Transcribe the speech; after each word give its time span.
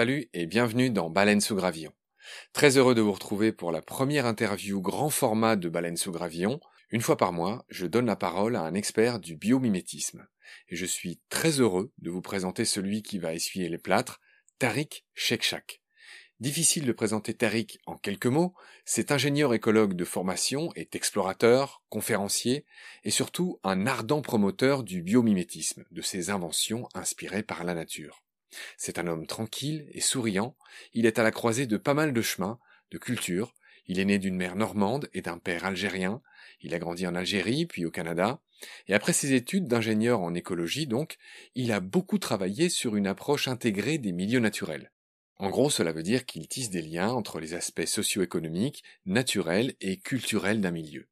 Salut 0.00 0.30
et 0.32 0.46
bienvenue 0.46 0.88
dans 0.88 1.10
Baleine 1.10 1.42
sous 1.42 1.54
gravillon. 1.54 1.92
Très 2.54 2.78
heureux 2.78 2.94
de 2.94 3.02
vous 3.02 3.12
retrouver 3.12 3.52
pour 3.52 3.70
la 3.70 3.82
première 3.82 4.24
interview 4.24 4.80
grand 4.80 5.10
format 5.10 5.56
de 5.56 5.68
Baleine 5.68 5.98
sous 5.98 6.10
gravillon. 6.10 6.58
Une 6.88 7.02
fois 7.02 7.18
par 7.18 7.34
mois, 7.34 7.66
je 7.68 7.84
donne 7.84 8.06
la 8.06 8.16
parole 8.16 8.56
à 8.56 8.62
un 8.62 8.72
expert 8.72 9.20
du 9.20 9.36
biomimétisme. 9.36 10.26
Et 10.70 10.76
je 10.76 10.86
suis 10.86 11.20
très 11.28 11.60
heureux 11.60 11.92
de 11.98 12.08
vous 12.08 12.22
présenter 12.22 12.64
celui 12.64 13.02
qui 13.02 13.18
va 13.18 13.34
essuyer 13.34 13.68
les 13.68 13.76
plâtres, 13.76 14.22
Tariq 14.58 15.04
Shekshak. 15.12 15.82
Difficile 16.38 16.86
de 16.86 16.92
présenter 16.92 17.34
Tariq 17.34 17.78
en 17.84 17.98
quelques 17.98 18.24
mots, 18.24 18.54
cet 18.86 19.12
ingénieur 19.12 19.52
écologue 19.52 19.92
de 19.92 20.06
formation 20.06 20.72
est 20.76 20.96
explorateur, 20.96 21.82
conférencier 21.90 22.64
et 23.04 23.10
surtout 23.10 23.60
un 23.64 23.86
ardent 23.86 24.22
promoteur 24.22 24.82
du 24.82 25.02
biomimétisme, 25.02 25.84
de 25.90 26.00
ses 26.00 26.30
inventions 26.30 26.88
inspirées 26.94 27.42
par 27.42 27.64
la 27.64 27.74
nature. 27.74 28.22
C'est 28.76 28.98
un 28.98 29.06
homme 29.06 29.26
tranquille 29.26 29.88
et 29.92 30.00
souriant, 30.00 30.56
il 30.92 31.06
est 31.06 31.18
à 31.18 31.22
la 31.22 31.30
croisée 31.30 31.66
de 31.66 31.76
pas 31.76 31.94
mal 31.94 32.12
de 32.12 32.22
chemins, 32.22 32.58
de 32.90 32.98
cultures, 32.98 33.54
il 33.86 33.98
est 33.98 34.04
né 34.04 34.18
d'une 34.18 34.36
mère 34.36 34.56
normande 34.56 35.08
et 35.14 35.22
d'un 35.22 35.38
père 35.38 35.64
algérien, 35.64 36.22
il 36.60 36.74
a 36.74 36.78
grandi 36.78 37.06
en 37.06 37.14
Algérie 37.14 37.66
puis 37.66 37.84
au 37.84 37.90
Canada, 37.90 38.40
et 38.86 38.94
après 38.94 39.12
ses 39.12 39.32
études 39.32 39.66
d'ingénieur 39.66 40.20
en 40.20 40.34
écologie 40.34 40.86
donc, 40.86 41.16
il 41.54 41.72
a 41.72 41.80
beaucoup 41.80 42.18
travaillé 42.18 42.68
sur 42.68 42.96
une 42.96 43.06
approche 43.06 43.48
intégrée 43.48 43.98
des 43.98 44.12
milieux 44.12 44.40
naturels. 44.40 44.92
En 45.36 45.48
gros, 45.48 45.70
cela 45.70 45.92
veut 45.92 46.02
dire 46.02 46.26
qu'il 46.26 46.48
tisse 46.48 46.68
des 46.68 46.82
liens 46.82 47.08
entre 47.08 47.40
les 47.40 47.54
aspects 47.54 47.86
socio-économiques, 47.86 48.84
naturels 49.06 49.74
et 49.80 49.96
culturels 49.96 50.60
d'un 50.60 50.70
milieu. 50.70 51.08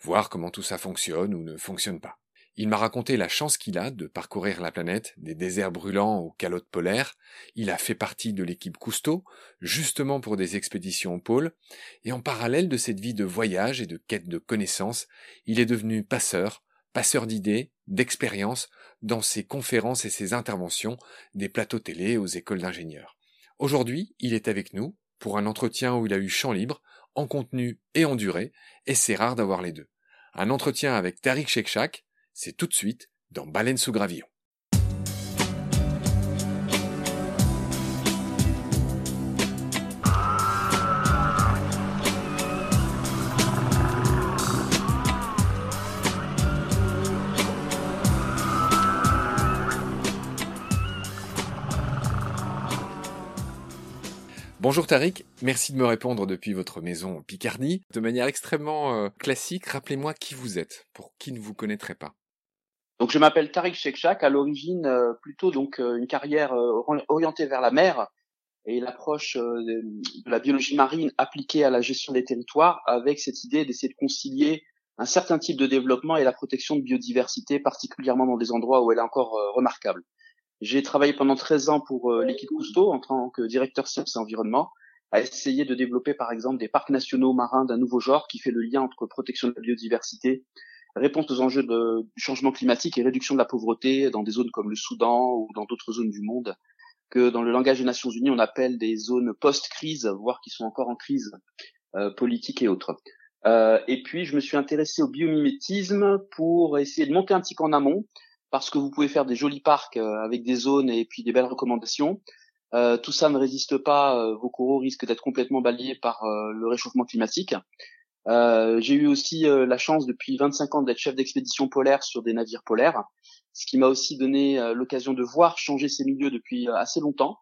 Voir 0.00 0.30
comment 0.30 0.50
tout 0.50 0.64
ça 0.64 0.78
fonctionne 0.78 1.32
ou 1.32 1.44
ne 1.44 1.56
fonctionne 1.56 2.00
pas. 2.00 2.18
Il 2.60 2.68
m'a 2.68 2.76
raconté 2.76 3.16
la 3.16 3.28
chance 3.28 3.56
qu'il 3.56 3.78
a 3.78 3.92
de 3.92 4.08
parcourir 4.08 4.60
la 4.60 4.72
planète, 4.72 5.14
des 5.16 5.36
déserts 5.36 5.70
brûlants 5.70 6.18
aux 6.18 6.32
calottes 6.32 6.68
polaires. 6.68 7.14
Il 7.54 7.70
a 7.70 7.78
fait 7.78 7.94
partie 7.94 8.32
de 8.32 8.42
l'équipe 8.42 8.76
Cousteau, 8.76 9.24
justement 9.60 10.20
pour 10.20 10.36
des 10.36 10.56
expéditions 10.56 11.14
au 11.14 11.20
pôle. 11.20 11.52
Et 12.02 12.10
en 12.10 12.20
parallèle 12.20 12.68
de 12.68 12.76
cette 12.76 12.98
vie 12.98 13.14
de 13.14 13.24
voyage 13.24 13.80
et 13.80 13.86
de 13.86 13.96
quête 13.96 14.26
de 14.28 14.38
connaissances, 14.38 15.06
il 15.46 15.60
est 15.60 15.66
devenu 15.66 16.02
passeur, 16.02 16.64
passeur 16.92 17.28
d'idées, 17.28 17.70
d'expériences, 17.86 18.70
dans 19.02 19.22
ses 19.22 19.44
conférences 19.44 20.04
et 20.04 20.10
ses 20.10 20.32
interventions 20.32 20.98
des 21.34 21.48
plateaux 21.48 21.78
télé 21.78 22.16
aux 22.16 22.26
écoles 22.26 22.62
d'ingénieurs. 22.62 23.16
Aujourd'hui, 23.60 24.16
il 24.18 24.34
est 24.34 24.48
avec 24.48 24.72
nous 24.72 24.96
pour 25.20 25.38
un 25.38 25.46
entretien 25.46 25.94
où 25.94 26.06
il 26.06 26.12
a 26.12 26.18
eu 26.18 26.28
champ 26.28 26.50
libre, 26.50 26.82
en 27.14 27.28
contenu 27.28 27.78
et 27.94 28.04
en 28.04 28.16
durée, 28.16 28.52
et 28.86 28.96
c'est 28.96 29.14
rare 29.14 29.36
d'avoir 29.36 29.62
les 29.62 29.70
deux. 29.70 29.88
Un 30.34 30.50
entretien 30.50 30.94
avec 30.94 31.20
Tariq 31.20 31.48
Shekshak, 31.48 32.04
c'est 32.40 32.56
tout 32.56 32.68
de 32.68 32.72
suite 32.72 33.10
dans 33.32 33.48
Baleine 33.48 33.76
sous 33.76 33.90
gravillon. 33.90 34.26
Bonjour 54.60 54.86
Tariq, 54.86 55.24
merci 55.42 55.72
de 55.72 55.78
me 55.78 55.86
répondre 55.86 56.26
depuis 56.26 56.52
votre 56.52 56.80
maison 56.80 57.22
Picardie. 57.22 57.82
De 57.92 58.00
manière 58.00 58.26
extrêmement 58.26 58.94
euh, 58.94 59.08
classique, 59.18 59.66
rappelez-moi 59.66 60.14
qui 60.14 60.34
vous 60.34 60.58
êtes, 60.58 60.86
pour 60.92 61.14
qui 61.18 61.32
ne 61.32 61.40
vous 61.40 61.54
connaîtrait 61.54 61.94
pas. 61.94 62.17
Donc 62.98 63.12
je 63.12 63.18
m'appelle 63.18 63.52
Tariq 63.52 63.74
Shekshak, 63.74 64.24
à 64.24 64.28
l'origine 64.28 64.84
euh, 64.86 65.12
plutôt 65.22 65.52
donc 65.52 65.78
euh, 65.78 65.96
une 65.96 66.08
carrière 66.08 66.52
euh, 66.52 66.82
orientée 67.08 67.46
vers 67.46 67.60
la 67.60 67.70
mer 67.70 68.08
et 68.66 68.80
l'approche 68.80 69.36
de 69.36 70.28
la 70.28 70.40
biologie 70.40 70.76
marine 70.76 71.10
appliquée 71.16 71.64
à 71.64 71.70
la 71.70 71.80
gestion 71.80 72.12
des 72.12 72.24
territoires 72.24 72.82
avec 72.86 73.18
cette 73.18 73.44
idée 73.44 73.64
d'essayer 73.64 73.88
de 73.88 73.96
concilier 73.98 74.62
un 74.98 75.06
certain 75.06 75.38
type 75.38 75.56
de 75.56 75.66
développement 75.66 76.16
et 76.16 76.24
la 76.24 76.32
protection 76.32 76.76
de 76.76 76.82
biodiversité, 76.82 77.60
particulièrement 77.60 78.26
dans 78.26 78.36
des 78.36 78.52
endroits 78.52 78.84
où 78.84 78.92
elle 78.92 78.98
est 78.98 79.02
encore 79.02 79.30
remarquable. 79.54 80.02
J'ai 80.60 80.82
travaillé 80.82 81.14
pendant 81.14 81.36
13 81.36 81.70
ans 81.70 81.80
pour 81.80 82.12
l'équipe 82.12 82.50
Cousteau 82.50 82.92
en 82.92 82.98
tant 82.98 83.30
que 83.30 83.40
directeur 83.40 83.86
sciences 83.86 84.16
et 84.16 84.18
environnement, 84.18 84.70
à 85.12 85.20
essayer 85.20 85.64
de 85.64 85.74
développer 85.74 86.12
par 86.12 86.30
exemple 86.30 86.58
des 86.58 86.68
parcs 86.68 86.90
nationaux 86.90 87.32
marins 87.32 87.64
d'un 87.64 87.78
nouveau 87.78 88.00
genre 88.00 88.26
qui 88.28 88.38
fait 88.38 88.50
le 88.50 88.60
lien 88.60 88.82
entre 88.82 89.06
protection 89.06 89.48
de 89.48 89.54
la 89.56 89.62
biodiversité, 89.62 90.44
réponse 90.96 91.30
aux 91.30 91.40
enjeux 91.40 91.62
de, 91.62 92.06
changement 92.16 92.52
climatique 92.52 92.98
et 92.98 93.02
réduction 93.02 93.34
de 93.34 93.38
la 93.38 93.44
pauvreté 93.44 94.10
dans 94.10 94.22
des 94.22 94.32
zones 94.32 94.50
comme 94.50 94.70
le 94.70 94.76
Soudan 94.76 95.34
ou 95.34 95.48
dans 95.54 95.64
d'autres 95.64 95.92
zones 95.92 96.10
du 96.10 96.22
monde, 96.22 96.54
que 97.10 97.30
dans 97.30 97.42
le 97.42 97.52
langage 97.52 97.78
des 97.78 97.84
Nations 97.84 98.10
Unies, 98.10 98.30
on 98.30 98.38
appelle 98.38 98.78
des 98.78 98.96
zones 98.96 99.32
post-crise, 99.40 100.06
voire 100.06 100.40
qui 100.42 100.50
sont 100.50 100.64
encore 100.64 100.88
en 100.88 100.96
crise 100.96 101.30
euh, 101.96 102.10
politique 102.10 102.62
et 102.62 102.68
autres. 102.68 102.96
Euh, 103.46 103.80
et 103.86 104.02
puis, 104.02 104.24
je 104.24 104.34
me 104.34 104.40
suis 104.40 104.56
intéressé 104.56 105.02
au 105.02 105.08
biomimétisme 105.08 106.18
pour 106.32 106.78
essayer 106.78 107.06
de 107.06 107.12
monter 107.12 107.34
un 107.34 107.40
petit 107.40 107.54
en 107.58 107.72
amont, 107.72 108.04
parce 108.50 108.70
que 108.70 108.78
vous 108.78 108.90
pouvez 108.90 109.08
faire 109.08 109.26
des 109.26 109.36
jolis 109.36 109.60
parcs 109.60 109.96
euh, 109.96 110.24
avec 110.24 110.42
des 110.42 110.54
zones 110.54 110.90
et 110.90 111.04
puis 111.04 111.22
des 111.22 111.32
belles 111.32 111.44
recommandations. 111.44 112.20
Euh, 112.74 112.96
tout 112.96 113.12
ça 113.12 113.28
ne 113.30 113.38
résiste 113.38 113.78
pas, 113.78 114.18
euh, 114.18 114.34
vos 114.36 114.50
coraux 114.50 114.78
risquent 114.78 115.06
d'être 115.06 115.22
complètement 115.22 115.60
balayés 115.60 115.94
par 115.94 116.20
le 116.24 116.68
réchauffement 116.68 117.04
climatique. 117.04 117.54
Euh, 118.28 118.78
j'ai 118.80 118.94
eu 118.94 119.06
aussi 119.06 119.46
euh, 119.46 119.64
la 119.64 119.78
chance 119.78 120.06
depuis 120.06 120.36
25 120.36 120.74
ans 120.74 120.82
d'être 120.82 120.98
chef 120.98 121.14
d'expédition 121.14 121.68
polaire 121.68 122.02
sur 122.02 122.22
des 122.22 122.34
navires 122.34 122.62
polaires, 122.64 123.02
ce 123.54 123.66
qui 123.66 123.78
m'a 123.78 123.86
aussi 123.86 124.18
donné 124.18 124.58
euh, 124.58 124.74
l'occasion 124.74 125.14
de 125.14 125.22
voir 125.22 125.56
changer 125.56 125.88
ces 125.88 126.04
milieux 126.04 126.30
depuis 126.30 126.68
assez 126.68 127.00
longtemps. 127.00 127.38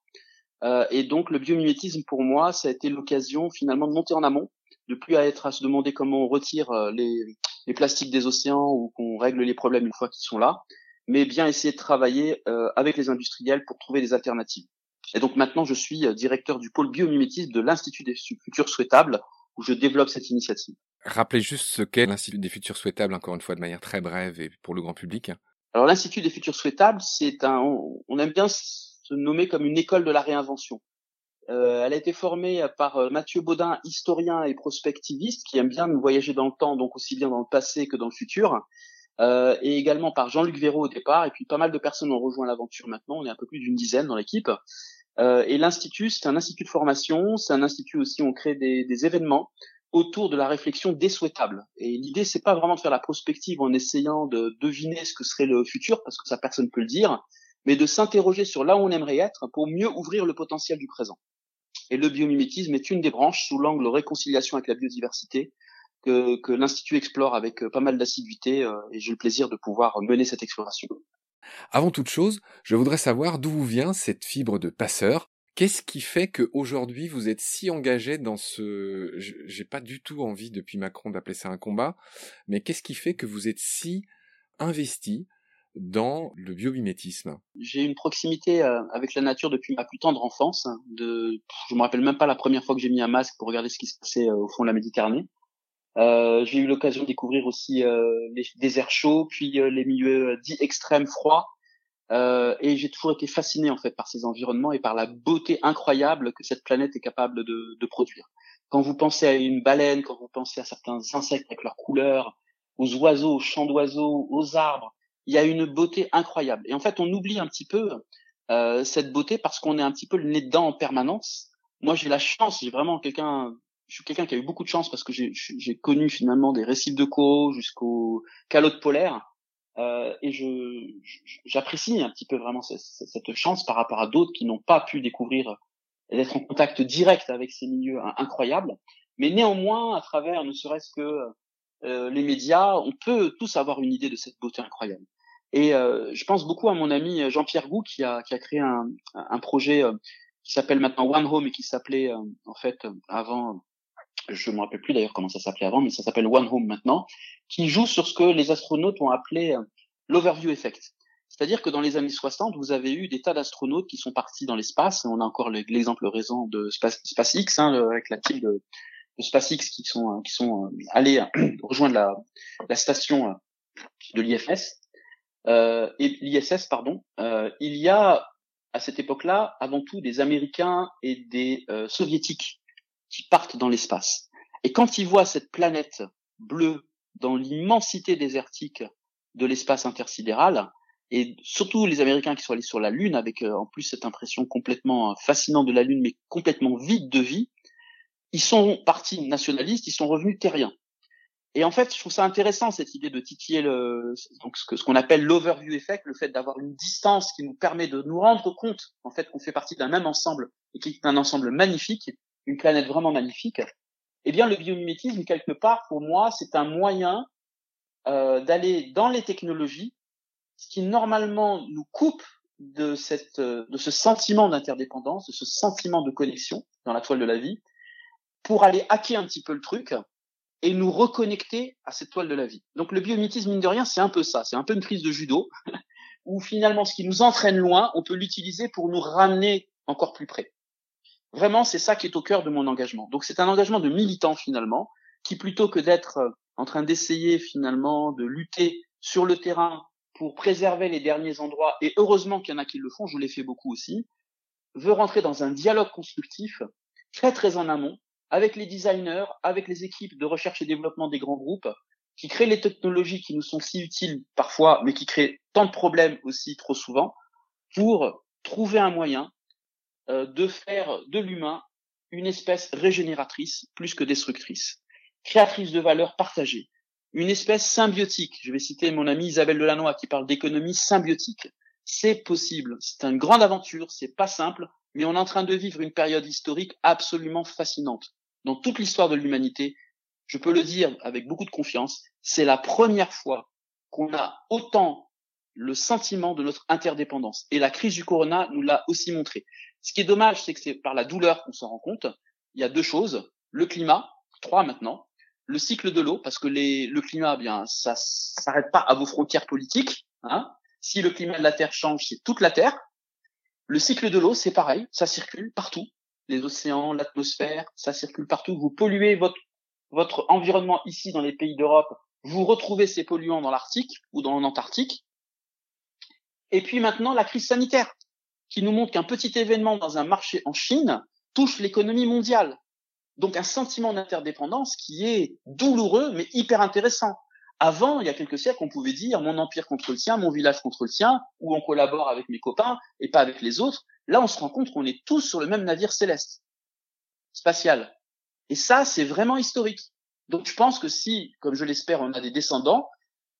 et 0.91 1.05
donc 1.05 1.31
le 1.31 1.39
biomimétisme 1.39 2.03
pour 2.07 2.23
moi, 2.23 2.53
ça 2.53 2.69
a 2.69 2.71
été 2.71 2.89
l'occasion 2.89 3.51
finalement 3.51 3.89
de 3.89 3.93
monter 3.93 4.15
en 4.15 4.23
amont, 4.23 4.51
de 4.89 4.95
plus 4.95 5.17
à 5.17 5.27
être 5.27 5.47
à 5.47 5.53
se 5.53 5.63
demander 5.63 5.93
comment 5.93 6.25
on 6.25 6.29
retire 6.29 6.73
les, 6.93 7.37
les 7.67 7.75
plastiques 7.75 8.11
des 8.11 8.27
océans 8.27 8.73
ou 8.73 8.93
qu'on 8.97 9.19
règle 9.19 9.43
les 9.43 9.55
problèmes 9.55 9.87
une 9.87 9.93
fois 9.93 10.09
qu'ils 10.09 10.25
sont 10.25 10.39
là, 10.39 10.63
mais 11.07 11.25
bien 11.25 11.47
essayer 11.47 11.73
de 11.73 11.79
travailler 11.79 12.43
avec 12.75 12.97
les 12.97 13.11
industriels 13.11 13.65
pour 13.67 13.79
trouver 13.79 14.01
des 14.01 14.13
alternatives. 14.15 14.67
Et 15.15 15.21
donc 15.21 15.37
maintenant, 15.37 15.65
je 15.65 15.75
suis 15.75 16.01
directeur 16.15 16.59
du 16.59 16.71
pôle 16.71 16.91
biomimétisme 16.91 17.53
de 17.53 17.61
l'Institut 17.61 18.03
des 18.03 18.17
futurs 18.17 18.69
souhaitables 18.69 19.21
où 19.57 19.63
je 19.63 19.73
développe 19.73 20.09
cette 20.09 20.31
initiative. 20.31 20.75
Rappelez 21.05 21.41
juste 21.41 21.67
ce 21.67 21.83
qu'est 21.83 22.07
l'Institut 22.07 22.39
des 22.39 22.49
futurs 22.49 22.77
souhaitables, 22.77 23.15
encore 23.15 23.35
une 23.35 23.41
fois 23.41 23.55
de 23.55 23.61
manière 23.61 23.81
très 23.81 24.01
brève 24.01 24.41
et 24.41 24.51
pour 24.63 24.75
le 24.75 24.83
grand 24.83 24.95
public. 24.95 25.31
Alors 25.73 25.87
l'Institut 25.87 26.21
des 26.21 26.31
futurs 26.31 26.55
souhaitables, 26.55 27.01
c'est 27.01 27.45
un, 27.45 27.61
on 27.61 28.19
aime 28.19 28.33
bien 28.33 28.49
se 28.49 29.15
nommer 29.15 29.49
comme 29.49 29.65
une 29.65 29.79
école 29.79 30.05
de 30.05 30.11
la 30.11 30.21
réinvention. 30.21 30.81
Euh, 31.49 31.85
elle 31.85 31.93
a 31.93 31.97
été 31.97 32.13
formée 32.13 32.67
par 32.77 32.97
euh, 32.97 33.11
Mathieu 33.11 33.41
Baudin, 33.41 33.79
historien 33.85 34.43
et 34.43 34.55
prospectiviste, 34.55 35.47
qui 35.47 35.59
aime 35.59 35.69
bien 35.69 35.87
nous 35.87 36.01
voyager 36.01 36.33
dans 36.33 36.47
le 36.47 36.53
temps, 36.59 36.77
donc 36.77 36.97
aussi 36.97 37.17
bien 37.17 37.29
dans 37.29 37.39
le 37.39 37.47
passé 37.49 37.87
que 37.87 37.97
dans 37.97 38.07
le 38.07 38.15
futur, 38.15 38.67
euh, 39.21 39.57
et 39.63 39.77
également 39.77 40.13
par 40.13 40.29
Jean-Luc 40.29 40.59
Véraud 40.59 40.85
au 40.85 40.89
départ, 40.89 41.25
et 41.25 41.31
puis 41.31 41.45
pas 41.45 41.57
mal 41.57 41.71
de 41.71 41.79
personnes 41.79 42.11
ont 42.11 42.19
rejoint 42.19 42.47
l'aventure 42.47 42.89
maintenant, 42.89 43.19
on 43.19 43.27
est 43.27 43.31
un 43.31 43.37
peu 43.37 43.47
plus 43.47 43.61
d'une 43.61 43.77
dizaine 43.77 44.07
dans 44.07 44.17
l'équipe. 44.17 44.51
Euh, 45.19 45.45
et 45.47 45.59
l'institut, 45.59 46.11
c'est 46.11 46.27
un 46.27 46.37
institut 46.37 46.65
de 46.65 46.69
formation, 46.69 47.37
c'est 47.37 47.53
un 47.53 47.63
institut 47.63 47.99
aussi 47.99 48.23
où 48.23 48.27
on 48.27 48.33
crée 48.33 48.55
des, 48.55 48.85
des 48.85 49.07
événements 49.07 49.51
autour 49.93 50.29
de 50.29 50.37
la 50.37 50.49
réflexion 50.49 50.93
désouhaitable. 50.93 51.65
Et 51.79 51.97
l'idée, 51.97 52.25
c'est 52.25 52.43
pas 52.43 52.55
vraiment 52.55 52.75
de 52.75 52.81
faire 52.81 52.91
la 52.91 52.99
prospective 52.99 53.61
en 53.61 53.73
essayant 53.73 54.27
de 54.27 54.57
deviner 54.61 55.05
ce 55.05 55.15
que 55.15 55.25
serait 55.25 55.47
le 55.47 55.65
futur, 55.65 56.03
parce 56.05 56.19
que 56.19 56.29
ça 56.29 56.37
personne 56.37 56.71
peut 56.71 56.83
le 56.83 56.87
dire, 56.87 57.25
mais 57.65 57.77
de 57.77 57.87
s'interroger 57.87 58.45
sur 58.45 58.65
là 58.65 58.77
où 58.77 58.81
on 58.81 58.91
aimerait 58.91 59.17
être 59.17 59.47
pour 59.53 59.67
mieux 59.67 59.89
ouvrir 59.89 60.27
le 60.27 60.35
potentiel 60.35 60.79
du 60.79 60.87
présent. 60.87 61.19
Et 61.91 61.97
le 61.97 62.09
biomimétisme 62.09 62.75
est 62.75 62.91
une 62.91 63.01
des 63.01 63.11
branches 63.11 63.47
sous 63.49 63.59
l'angle 63.59 63.87
réconciliation 63.87 64.57
avec 64.57 64.69
la 64.69 64.75
biodiversité 64.75 65.53
que, 66.03 66.37
que 66.41 66.53
l'Institut 66.53 66.97
explore 66.97 67.35
avec 67.35 67.67
pas 67.69 67.81
mal 67.81 67.97
d'assiduité 67.97 68.63
euh, 68.65 68.75
et 68.93 69.01
j'ai 69.01 69.13
le 69.13 69.17
plaisir 69.17 69.49
de 69.49 69.57
pouvoir 69.57 69.97
mener 70.03 70.25
cette 70.25 70.43
exploration. 70.43 70.89
Avant 71.71 71.91
toute 71.91 72.09
chose, 72.09 72.41
je 72.63 72.77
voudrais 72.77 72.97
savoir 72.97 73.39
d'où 73.39 73.51
vous 73.51 73.65
vient 73.65 73.93
cette 73.93 74.25
fibre 74.25 74.59
de 74.59 74.71
passeur. 74.71 75.31
Qu'est-ce 75.55 75.83
qui 75.83 76.03
fait 76.03 76.29
qu'aujourd'hui 76.29 77.09
vous 77.09 77.29
êtes 77.29 77.41
si 77.41 77.71
engagé 77.71 78.19
dans 78.19 78.37
ce... 78.37 79.15
J'ai 79.17 79.65
pas 79.65 79.81
du 79.81 80.03
tout 80.03 80.23
envie 80.23 80.51
depuis 80.51 80.77
Macron 80.77 81.11
d'appeler 81.11 81.35
ça 81.35 81.49
un 81.49 81.57
combat, 81.57 81.97
mais 82.47 82.61
qu'est-ce 82.61 82.83
qui 82.83 82.95
fait 82.95 83.15
que 83.15 83.25
vous 83.25 83.49
êtes 83.49 83.59
si 83.59 84.03
investi 84.59 85.27
dans 85.75 86.33
le 86.37 86.55
biomimétisme? 86.55 87.39
J'ai 87.59 87.85
une 87.85 87.95
proximité 87.95 88.63
euh, 88.63 88.83
avec 88.93 89.15
la 89.15 89.23
nature 89.23 89.51
depuis 89.51 89.75
ma 89.75 89.85
plus 89.85 89.99
tendre 89.99 90.23
enfance. 90.25 90.67
De, 90.89 91.43
je 91.71 91.75
me 91.75 91.81
rappelle 91.81 92.01
même 92.03 92.19
pas 92.19 92.27
la 92.27 92.35
première 92.35 92.65
fois 92.65 92.75
que 92.75 92.81
j'ai 92.81 92.91
mis 92.91 93.01
un 93.01 93.09
masque 93.09 93.35
pour 93.39 93.49
regarder 93.49 93.69
ce 93.69 93.79
qui 93.79 93.87
se 93.87 93.99
passait 93.99 94.29
euh, 94.29 94.37
au 94.37 94.49
fond 94.49 94.63
de 94.63 94.67
la 94.69 94.73
Méditerranée. 94.73 95.27
Euh, 95.99 96.45
j'ai 96.45 96.59
eu 96.59 96.67
l'occasion 96.67 97.03
de 97.03 97.07
découvrir 97.07 97.47
aussi 97.47 97.83
euh, 97.83 98.13
les 98.35 98.45
déserts 98.57 98.91
chauds, 98.91 99.27
puis 99.27 99.61
euh, 99.61 99.71
les 99.71 99.85
milieux 99.85 100.39
dits 100.43 100.59
extrêmes 100.61 101.07
froids. 101.07 101.47
et 102.11 102.77
j'ai 102.77 102.91
toujours 102.91 103.13
été 103.13 103.27
fasciné 103.27 103.71
en 103.71 103.79
fait 103.79 103.97
par 103.97 104.07
ces 104.09 104.25
environnements 104.25 104.73
et 104.73 104.79
par 104.79 104.95
la 104.95 105.07
beauté 105.07 105.59
incroyable 105.63 106.33
que 106.33 106.45
cette 106.45 106.63
planète 106.65 106.95
est 106.95 107.01
capable 107.01 107.45
de, 107.45 107.77
de 107.81 107.87
produire. 107.87 108.27
Quand 108.69 108.81
vous 108.81 108.97
pensez 108.97 109.27
à 109.27 109.35
une 109.35 109.63
baleine, 109.63 110.03
quand 110.03 110.19
vous 110.19 110.29
pensez 110.29 110.61
à 110.61 110.65
certains 110.65 111.01
insectes 111.15 111.47
avec 111.51 111.63
leurs 111.63 111.77
couleurs, 111.77 112.37
aux 112.79 112.95
oiseaux, 112.97 113.37
aux 113.37 113.41
chants 113.41 113.67
d'oiseaux, 113.67 114.29
aux 114.31 114.57
arbres, 114.57 114.95
il 115.27 115.35
y 115.35 115.39
a 115.39 115.45
une 115.45 115.65
beauté 115.65 116.09
incroyable. 116.13 116.63
Et 116.67 116.75
en 116.75 116.81
fait, 116.81 117.01
on 117.01 117.13
oublie 117.13 117.39
un 117.39 117.47
petit 117.47 117.67
peu 117.67 117.91
euh, 118.51 118.85
cette 118.85 119.13
beauté 119.13 119.39
parce 119.39 119.59
qu'on 119.59 119.79
est 119.79 119.83
un 119.83 119.93
petit 119.93 120.07
peu 120.07 120.17
le 120.17 120.29
nez 120.31 120.41
dedans 120.41 120.69
en 120.69 120.73
permanence. 120.73 121.51
Moi, 121.81 121.95
j'ai 121.95 122.09
la 122.09 122.19
chance, 122.19 122.61
j'ai 122.63 122.71
vraiment 122.71 122.99
quelqu'un, 122.99 123.55
je 123.89 123.95
suis 123.95 124.05
quelqu'un 124.05 124.27
qui 124.27 124.35
a 124.35 124.39
eu 124.39 124.43
beaucoup 124.43 124.65
de 124.65 124.69
chance 124.69 124.91
parce 124.91 125.05
que 125.05 125.13
j'ai 125.13 125.79
connu 125.79 126.09
finalement 126.09 126.53
des 126.53 126.65
récifs 126.65 126.95
de 126.95 127.05
coraux 127.05 127.53
jusqu'aux 127.53 128.25
calottes 128.49 128.81
polaires. 128.81 129.21
Euh, 129.79 130.15
et 130.23 130.33
je 130.33 130.47
j'apprécie 131.45 132.01
un 132.01 132.09
petit 132.09 132.25
peu 132.25 132.37
vraiment 132.37 132.63
cette, 132.63 132.81
cette 132.81 133.35
chance 133.35 133.65
par 133.67 133.77
rapport 133.77 134.01
à 134.01 134.07
d'autres 134.07 134.33
qui 134.33 134.47
n'ont 134.47 134.59
pas 134.59 134.81
pu 134.81 135.03
découvrir 135.03 135.55
d'être 136.11 136.35
en 136.35 136.41
contact 136.41 136.81
direct 136.81 137.29
avec 137.29 137.53
ces 137.53 137.67
milieux 137.67 138.01
incroyables. 138.17 138.77
Mais 139.19 139.31
néanmoins, 139.31 139.97
à 139.97 140.01
travers 140.01 140.45
ne 140.45 140.53
serait-ce 140.53 140.91
que 140.97 141.27
euh, 141.85 142.11
les 142.11 142.23
médias, 142.23 142.75
on 142.77 142.93
peut 143.05 143.35
tous 143.39 143.57
avoir 143.57 143.83
une 143.83 143.93
idée 143.93 144.09
de 144.09 144.17
cette 144.17 144.39
beauté 144.41 144.63
incroyable. 144.63 145.05
Et 145.53 145.75
euh, 145.75 146.11
je 146.13 146.25
pense 146.25 146.47
beaucoup 146.47 146.69
à 146.69 146.75
mon 146.75 146.91
ami 146.91 147.31
Jean-Pierre 147.31 147.69
Gou 147.69 147.83
qui 147.83 148.03
a, 148.03 148.23
qui 148.23 148.35
a 148.35 148.39
créé 148.39 148.61
un, 148.61 148.89
un 149.15 149.39
projet 149.39 149.83
euh, 149.83 149.93
qui 150.43 150.53
s'appelle 150.53 150.81
maintenant 150.81 151.11
One 151.11 151.27
Home 151.27 151.47
et 151.47 151.51
qui 151.51 151.63
s'appelait 151.63 152.13
euh, 152.13 152.19
en 152.47 152.55
fait 152.55 152.87
avant, 153.09 153.65
je 154.29 154.51
me 154.51 154.61
rappelle 154.61 154.81
plus 154.81 154.95
d'ailleurs 154.95 155.13
comment 155.13 155.29
ça 155.29 155.39
s'appelait 155.39 155.67
avant, 155.67 155.81
mais 155.81 155.91
ça 155.91 156.03
s'appelle 156.03 156.27
One 156.27 156.49
Home 156.51 156.67
maintenant, 156.67 157.07
qui 157.49 157.69
joue 157.69 157.87
sur 157.87 158.07
ce 158.07 158.15
que 158.15 158.25
les 158.25 158.51
astronautes 158.51 159.01
ont 159.01 159.11
appelé 159.11 159.57
l'overview 160.09 160.51
effect. 160.51 160.95
C'est-à-dire 161.29 161.61
que 161.61 161.71
dans 161.71 161.81
les 161.81 161.97
années 161.97 162.09
60, 162.09 162.57
vous 162.57 162.73
avez 162.73 162.93
eu 162.93 163.09
des 163.09 163.21
tas 163.21 163.35
d'astronautes 163.35 163.89
qui 163.89 163.97
sont 163.97 164.13
partis 164.13 164.47
dans 164.47 164.55
l'espace. 164.55 165.05
On 165.05 165.21
a 165.21 165.25
encore 165.25 165.51
l'exemple 165.51 166.07
récent 166.07 166.47
de 166.47 166.71
SpaceX, 166.71 167.59
hein, 167.59 167.75
avec 167.91 168.09
la 168.11 168.19
team 168.19 168.41
de, 168.41 168.63
SpaceX 169.19 169.71
qui 169.71 169.83
sont 169.83 170.23
sont 170.27 170.71
allés 170.91 171.23
rejoindre 171.63 171.95
la, 172.69 172.77
station 172.77 173.35
de 174.15 174.23
l'IFS 174.23 174.81
euh, 175.47 175.91
et 175.99 176.09
l'ISS, 176.21 176.67
pardon, 176.67 177.05
euh, 177.21 177.51
il 177.61 177.77
y 177.77 177.89
a 177.89 178.27
à 178.73 178.81
cette 178.81 178.99
époque-là 178.99 179.57
avant 179.61 179.83
tout 179.83 180.01
des 180.01 180.21
Américains 180.21 180.91
et 181.03 181.25
des 181.31 181.65
euh, 181.71 181.89
Soviétiques 181.89 182.61
qui 183.11 183.25
partent 183.31 183.57
dans 183.57 183.69
l'espace. 183.69 184.31
Et 184.65 184.73
quand 184.73 184.99
ils 184.99 185.07
voient 185.07 185.27
cette 185.27 185.51
planète 185.51 186.03
bleue 186.39 186.89
dans 187.17 187.37
l'immensité 187.37 188.17
désertique 188.17 188.85
de 189.35 189.47
l'espace 189.47 189.87
intersidéral, 189.87 190.71
et 191.11 191.37
surtout 191.43 191.87
les 191.87 192.01
Américains 192.01 192.35
qui 192.35 192.43
sont 192.43 192.53
allés 192.53 192.63
sur 192.63 192.81
la 192.81 192.91
Lune 192.91 193.15
avec 193.15 193.43
euh, 193.43 193.53
en 193.53 193.67
plus 193.67 193.83
cette 193.83 194.05
impression 194.05 194.45
complètement 194.45 195.15
fascinante 195.17 195.67
de 195.67 195.73
la 195.73 195.83
Lune, 195.83 196.01
mais 196.03 196.17
complètement 196.29 196.77
vide 196.77 197.09
de 197.09 197.21
vie, 197.21 197.51
ils 198.33 198.41
sont 198.41 198.83
partis 198.85 199.27
nationalistes, 199.29 199.87
ils 199.87 199.93
sont 199.93 200.09
revenus 200.09 200.39
terriens. 200.41 200.73
Et 201.55 201.65
en 201.65 201.71
fait, 201.71 201.95
je 201.95 201.99
trouve 201.99 202.13
ça 202.13 202.25
intéressant 202.25 202.71
cette 202.71 202.95
idée 202.95 203.09
de 203.09 203.19
titiller 203.19 203.63
le, 203.63 204.13
donc 204.43 204.59
ce 204.59 204.85
qu'on 204.85 204.95
appelle 204.95 205.25
l'overview 205.25 205.73
effect, 205.73 206.03
le 206.05 206.13
fait 206.13 206.29
d'avoir 206.29 206.59
une 206.59 206.75
distance 206.75 207.33
qui 207.33 207.45
nous 207.45 207.55
permet 207.55 207.89
de 207.89 208.03
nous 208.03 208.21
rendre 208.21 208.55
compte 208.55 208.93
en 209.05 209.11
fait 209.11 209.31
qu'on 209.31 209.39
fait 209.39 209.53
partie 209.53 209.75
d'un 209.75 209.89
même 209.89 210.07
ensemble 210.07 210.51
et 210.75 210.81
qui 210.81 210.91
est 210.91 211.07
un 211.07 211.17
ensemble 211.17 211.51
magnifique, 211.51 212.11
une 212.47 212.57
planète 212.57 212.87
vraiment 212.87 213.13
magnifique. 213.13 213.61
Eh 214.25 214.33
bien, 214.33 214.49
le 214.49 214.57
biomimétisme 214.57 215.25
quelque 215.25 215.53
part 215.53 215.85
pour 215.89 216.01
moi, 216.01 216.31
c'est 216.31 216.55
un 216.55 216.65
moyen 216.65 217.27
euh, 218.09 218.41
d'aller 218.41 218.93
dans 218.95 219.09
les 219.09 219.23
technologies, 219.23 219.95
ce 220.57 220.69
qui 220.69 220.83
normalement 220.83 221.67
nous 221.69 221.85
coupe 221.93 222.23
de 222.59 222.95
cette, 222.95 223.41
de 223.41 223.77
ce 223.77 223.91
sentiment 223.91 224.49
d'interdépendance, 224.49 225.27
de 225.27 225.33
ce 225.33 225.45
sentiment 225.45 226.03
de 226.03 226.11
connexion 226.11 226.65
dans 226.85 226.93
la 226.93 227.01
toile 227.01 227.19
de 227.19 227.25
la 227.25 227.39
vie, 227.39 227.61
pour 228.43 228.65
aller 228.65 228.85
hacker 228.89 229.21
un 229.21 229.27
petit 229.27 229.43
peu 229.43 229.53
le 229.53 229.61
truc 229.61 229.95
et 230.63 230.73
nous 230.73 230.91
reconnecter 230.91 231.77
à 231.85 231.93
cette 231.93 232.11
toile 232.11 232.29
de 232.29 232.35
la 232.35 232.47
vie. 232.47 232.63
Donc 232.77 232.93
le 232.93 233.01
biomimétisme, 233.01 233.51
mine 233.51 233.61
de 233.61 233.69
rien, 233.69 233.85
c'est 233.85 234.01
un 234.01 234.09
peu 234.09 234.23
ça, 234.23 234.45
c'est 234.45 234.57
un 234.57 234.65
peu 234.65 234.75
une 234.75 234.81
prise 234.81 235.03
de 235.03 235.13
judo, 235.13 235.49
où 236.25 236.41
finalement 236.41 236.85
ce 236.85 236.95
qui 236.95 237.07
nous 237.07 237.23
entraîne 237.23 237.57
loin, 237.57 237.91
on 237.95 238.03
peut 238.03 238.15
l'utiliser 238.15 238.69
pour 238.69 238.89
nous 238.89 239.01
ramener 239.01 239.69
encore 239.87 240.13
plus 240.13 240.27
près. 240.27 240.53
Vraiment, 241.37 241.65
c'est 241.65 241.79
ça 241.79 241.97
qui 241.97 242.07
est 242.07 242.17
au 242.17 242.23
cœur 242.23 242.45
de 242.45 242.49
mon 242.49 242.67
engagement. 242.67 243.11
Donc 243.13 243.25
c'est 243.25 243.41
un 243.41 243.49
engagement 243.49 243.79
de 243.79 243.91
militant 243.91 244.35
finalement, 244.35 244.89
qui 245.23 245.37
plutôt 245.37 245.69
que 245.69 245.79
d'être 245.79 246.17
euh, 246.17 246.31
en 246.57 246.65
train 246.65 246.83
d'essayer 246.83 247.39
finalement 247.39 248.13
de 248.13 248.25
lutter 248.25 248.81
sur 249.03 249.27
le 249.27 249.37
terrain 249.37 249.83
pour 250.15 250.35
préserver 250.35 250.89
les 250.89 250.99
derniers 250.99 251.41
endroits, 251.41 251.77
et 251.83 251.93
heureusement 251.99 252.41
qu'il 252.41 252.55
y 252.55 252.57
en 252.57 252.59
a 252.59 252.65
qui 252.65 252.79
le 252.79 252.89
font, 252.89 253.07
je 253.07 253.19
l'ai 253.19 253.29
fait 253.29 253.43
beaucoup 253.43 253.71
aussi, 253.71 254.07
veut 254.77 254.93
rentrer 254.93 255.21
dans 255.21 255.43
un 255.43 255.51
dialogue 255.51 255.91
constructif 255.91 256.63
très 257.13 257.33
très 257.33 257.59
en 257.59 257.69
amont 257.69 257.99
avec 258.31 258.57
les 258.57 258.65
designers, 258.65 259.27
avec 259.43 259.69
les 259.69 259.85
équipes 259.85 260.19
de 260.19 260.25
recherche 260.25 260.63
et 260.63 260.67
développement 260.67 261.09
des 261.09 261.19
grands 261.19 261.37
groupes, 261.37 261.69
qui 262.17 262.29
créent 262.29 262.47
les 262.47 262.63
technologies 262.63 263.21
qui 263.21 263.35
nous 263.35 263.43
sont 263.43 263.61
si 263.61 263.83
utiles 263.83 264.23
parfois, 264.37 264.81
mais 264.87 264.95
qui 264.95 265.05
créent 265.05 265.39
tant 265.53 265.67
de 265.67 265.71
problèmes 265.71 266.19
aussi 266.23 266.57
trop 266.57 266.73
souvent, 266.73 267.15
pour 267.75 268.25
trouver 268.43 268.79
un 268.79 268.91
moyen 268.91 269.31
euh, 270.09 270.27
de 270.27 270.47
faire 270.49 271.01
de 271.09 271.19
l'humain 271.19 271.63
une 272.11 272.27
espèce 272.27 272.71
régénératrice 272.73 273.67
plus 273.75 273.95
que 273.95 274.05
destructrice, 274.05 274.83
créatrice 275.25 275.73
de 275.73 275.81
valeurs 275.81 276.17
partagées, 276.17 276.71
une 277.13 277.31
espèce 277.31 277.67
symbiotique. 277.67 278.39
Je 278.43 278.53
vais 278.53 278.59
citer 278.59 278.91
mon 278.91 279.07
amie 279.07 279.27
Isabelle 279.27 279.59
Delannoy 279.59 279.95
qui 279.95 280.07
parle 280.07 280.27
d'économie 280.27 280.75
symbiotique. 280.75 281.49
C'est 281.85 282.17
possible, 282.17 282.77
c'est 282.81 283.05
une 283.05 283.19
grande 283.19 283.43
aventure, 283.43 283.91
c'est 283.91 284.15
pas 284.15 284.27
simple, 284.27 284.67
mais 284.95 285.05
on 285.05 285.15
est 285.15 285.19
en 285.19 285.25
train 285.25 285.45
de 285.45 285.55
vivre 285.55 285.81
une 285.81 285.93
période 285.93 286.27
historique 286.27 286.75
absolument 286.83 287.45
fascinante. 287.45 288.15
Dans 288.45 288.57
toute 288.57 288.79
l'histoire 288.79 289.09
de 289.09 289.17
l'humanité, 289.17 289.77
je 290.27 290.39
peux 290.39 290.53
le 290.53 290.63
dire 290.63 290.97
avec 291.01 291.27
beaucoup 291.27 291.45
de 291.45 291.51
confiance, 291.51 292.03
c'est 292.23 292.45
la 292.45 292.59
première 292.59 293.13
fois 293.13 293.51
qu'on 293.91 294.13
a 294.15 294.39
autant 294.51 295.06
le 295.57 295.75
sentiment 295.75 296.35
de 296.35 296.43
notre 296.43 296.65
interdépendance. 296.69 297.47
Et 297.51 297.59
la 297.59 297.71
crise 297.71 297.95
du 297.95 298.05
corona 298.05 298.49
nous 298.53 298.63
l'a 298.63 298.85
aussi 298.89 299.11
montré. 299.11 299.45
Ce 299.83 299.93
qui 299.93 300.03
est 300.03 300.05
dommage, 300.05 300.43
c'est 300.43 300.55
que 300.55 300.61
c'est 300.61 300.75
par 300.75 300.95
la 300.95 301.05
douleur 301.05 301.43
qu'on 301.43 301.53
s'en 301.53 301.69
rend 301.69 301.79
compte. 301.79 302.07
Il 302.55 302.61
y 302.61 302.65
a 302.65 302.69
deux 302.69 302.83
choses. 302.83 303.31
Le 303.51 303.67
climat, 303.67 304.09
trois 304.43 304.63
maintenant. 304.63 305.07
Le 305.47 305.59
cycle 305.59 305.93
de 305.93 306.01
l'eau, 306.01 306.19
parce 306.19 306.39
que 306.39 306.49
le 306.49 307.01
climat, 307.01 307.35
eh 307.39 307.43
bien, 307.43 307.65
ça 307.67 307.95
s'arrête 307.97 308.71
pas 308.73 308.81
à 308.81 308.95
vos 308.95 309.07
frontières 309.07 309.47
politiques. 309.47 310.07
Hein. 310.25 310.51
Si 310.81 311.03
le 311.03 311.11
climat 311.11 311.39
de 311.39 311.43
la 311.43 311.53
Terre 311.53 311.73
change, 311.73 312.05
c'est 312.09 312.23
toute 312.25 312.41
la 312.41 312.51
Terre. 312.51 312.79
Le 313.67 313.79
cycle 313.79 314.11
de 314.11 314.19
l'eau, 314.19 314.35
c'est 314.35 314.53
pareil, 314.53 314.87
ça 314.91 315.07
circule 315.07 315.53
partout. 315.53 315.87
Les 316.29 316.43
océans, 316.45 316.93
l'atmosphère, 316.93 317.65
ça 317.77 317.93
circule 317.93 318.27
partout. 318.27 318.59
Vous 318.59 318.71
polluez 318.71 319.15
votre, 319.15 319.37
votre 319.91 320.27
environnement 320.29 320.81
ici 320.85 321.13
dans 321.13 321.21
les 321.21 321.33
pays 321.33 321.57
d'Europe, 321.57 321.97
vous 322.25 322.45
retrouvez 322.45 322.89
ces 322.89 323.05
polluants 323.05 323.41
dans 323.41 323.51
l'Arctique 323.51 323.93
ou 324.13 324.21
dans 324.21 324.41
l'Antarctique. 324.41 325.06
Et 326.51 326.63
puis 326.63 326.81
maintenant, 326.81 327.15
la 327.15 327.25
crise 327.25 327.47
sanitaire, 327.47 327.93
qui 328.49 328.63
nous 328.63 328.73
montre 328.73 328.93
qu'un 328.93 329.03
petit 329.03 329.33
événement 329.39 329.77
dans 329.77 329.99
un 329.99 330.05
marché 330.05 330.43
en 330.45 330.53
Chine 330.53 331.03
touche 331.35 331.59
l'économie 331.59 332.07
mondiale. 332.07 332.57
Donc 333.17 333.37
un 333.37 333.43
sentiment 333.43 333.93
d'interdépendance 333.93 334.77
qui 334.77 335.07
est 335.07 335.37
douloureux 335.47 336.13
mais 336.13 336.29
hyper 336.33 336.61
intéressant. 336.61 337.15
Avant, 337.59 338.01
il 338.01 338.07
y 338.07 338.11
a 338.11 338.15
quelques 338.15 338.39
siècles, 338.39 338.59
on 338.61 338.69
pouvait 338.69 338.93
dire 338.93 339.23
mon 339.23 339.39
empire 339.39 339.67
contre 339.67 339.91
le 339.91 339.97
sien, 339.97 340.19
mon 340.19 340.31
village 340.31 340.61
contre 340.61 340.85
le 340.85 340.91
sien, 340.91 341.21
ou 341.41 341.57
on 341.57 341.61
collabore 341.63 342.11
avec 342.11 342.29
mes 342.29 342.39
copains 342.39 342.79
et 343.01 343.09
pas 343.09 343.21
avec 343.21 343.41
les 343.41 343.61
autres. 343.61 343.85
Là, 344.07 344.21
on 344.21 344.27
se 344.27 344.39
rend 344.39 344.51
compte 344.51 344.71
qu'on 344.73 344.85
est 344.85 345.03
tous 345.07 345.23
sur 345.23 345.41
le 345.41 345.47
même 345.47 345.65
navire 345.65 345.93
céleste, 345.93 346.43
spatial. 347.33 347.97
Et 348.51 348.55
ça, 348.55 348.85
c'est 348.85 349.05
vraiment 349.05 349.39
historique. 349.39 349.81
Donc, 350.29 350.47
je 350.47 350.55
pense 350.55 350.79
que 350.79 350.89
si, 350.89 351.35
comme 351.41 351.55
je 351.55 351.65
l'espère, 351.65 352.03
on 352.03 352.13
a 352.13 352.21
des 352.21 352.31
descendants, 352.31 352.91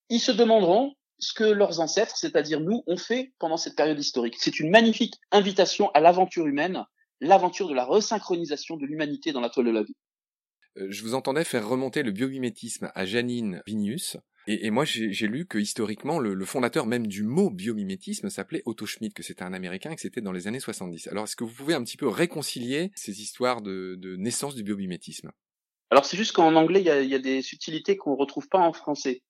ils 0.09 0.21
se 0.21 0.33
demanderont 0.33 0.95
ce 1.19 1.33
que 1.33 1.45
leurs 1.45 1.81
ancêtres, 1.81 2.17
c'est-à-dire 2.17 2.61
nous, 2.61 2.83
ont 2.87 2.97
fait 2.97 3.33
pendant 3.39 3.57
cette 3.57 3.77
période 3.77 3.99
historique. 3.99 4.37
C'est 4.39 4.61
une 4.61 4.71
magnifique 4.71 5.15
invitation 5.33 5.91
à 5.93 6.01
l'aventure 6.01 6.47
humaine, 6.47 6.85
l'aventure 7.21 7.69
de 7.69 7.75
la 7.75 7.85
resynchronisation 7.85 8.77
de 8.77 8.87
l'humanité 8.87 9.33
dans 9.33 9.41
la 9.41 9.51
toile 9.51 9.67
de 9.67 9.71
la 9.71 9.83
vie. 9.83 9.97
Euh, 10.79 10.87
je 10.91 11.03
vous 11.03 11.15
entendais 11.15 11.45
faire 11.45 11.67
remonter 11.67 12.03
le 12.03 12.13
biomimétisme 12.13 12.91
à 12.95 13.07
Janine 13.07 13.63
Vinius. 13.67 14.17
Et, 14.49 14.71
moi, 14.71 14.85
j'ai 14.85 15.27
lu 15.27 15.45
que 15.45 15.59
historiquement, 15.59 16.21
le, 16.21 16.45
fondateur 16.45 16.87
même 16.87 17.09
du 17.09 17.25
mot 17.25 17.51
biomimétisme 17.51 18.31
s'appelait 18.31 18.63
Otto 18.65 18.87
Schmidt, 18.87 19.13
que 19.13 19.25
c'était 19.25 19.43
un 19.43 19.53
Américain 19.53 19.91
et 19.91 19.97
que 19.97 20.01
c'était 20.01 20.21
dans 20.21 20.31
les 20.31 20.47
années 20.47 20.61
70. 20.61 21.09
Alors, 21.09 21.25
est-ce 21.25 21.35
que 21.35 21.43
vous 21.43 21.53
pouvez 21.53 21.75
un 21.75 21.83
petit 21.83 21.97
peu 21.97 22.07
réconcilier 22.07 22.93
ces 22.95 23.21
histoires 23.21 23.61
de, 23.61 23.99
naissance 24.17 24.55
du 24.55 24.63
biomimétisme? 24.63 25.33
Alors, 25.91 26.05
c'est 26.05 26.17
juste 26.17 26.31
qu'en 26.31 26.55
anglais, 26.55 26.81
il 26.81 26.87
y 26.87 27.15
a, 27.15 27.19
des 27.19 27.43
subtilités 27.43 27.97
qu'on 27.97 28.15
retrouve 28.15 28.49
pas 28.49 28.61
en 28.61 28.73
français. 28.73 29.25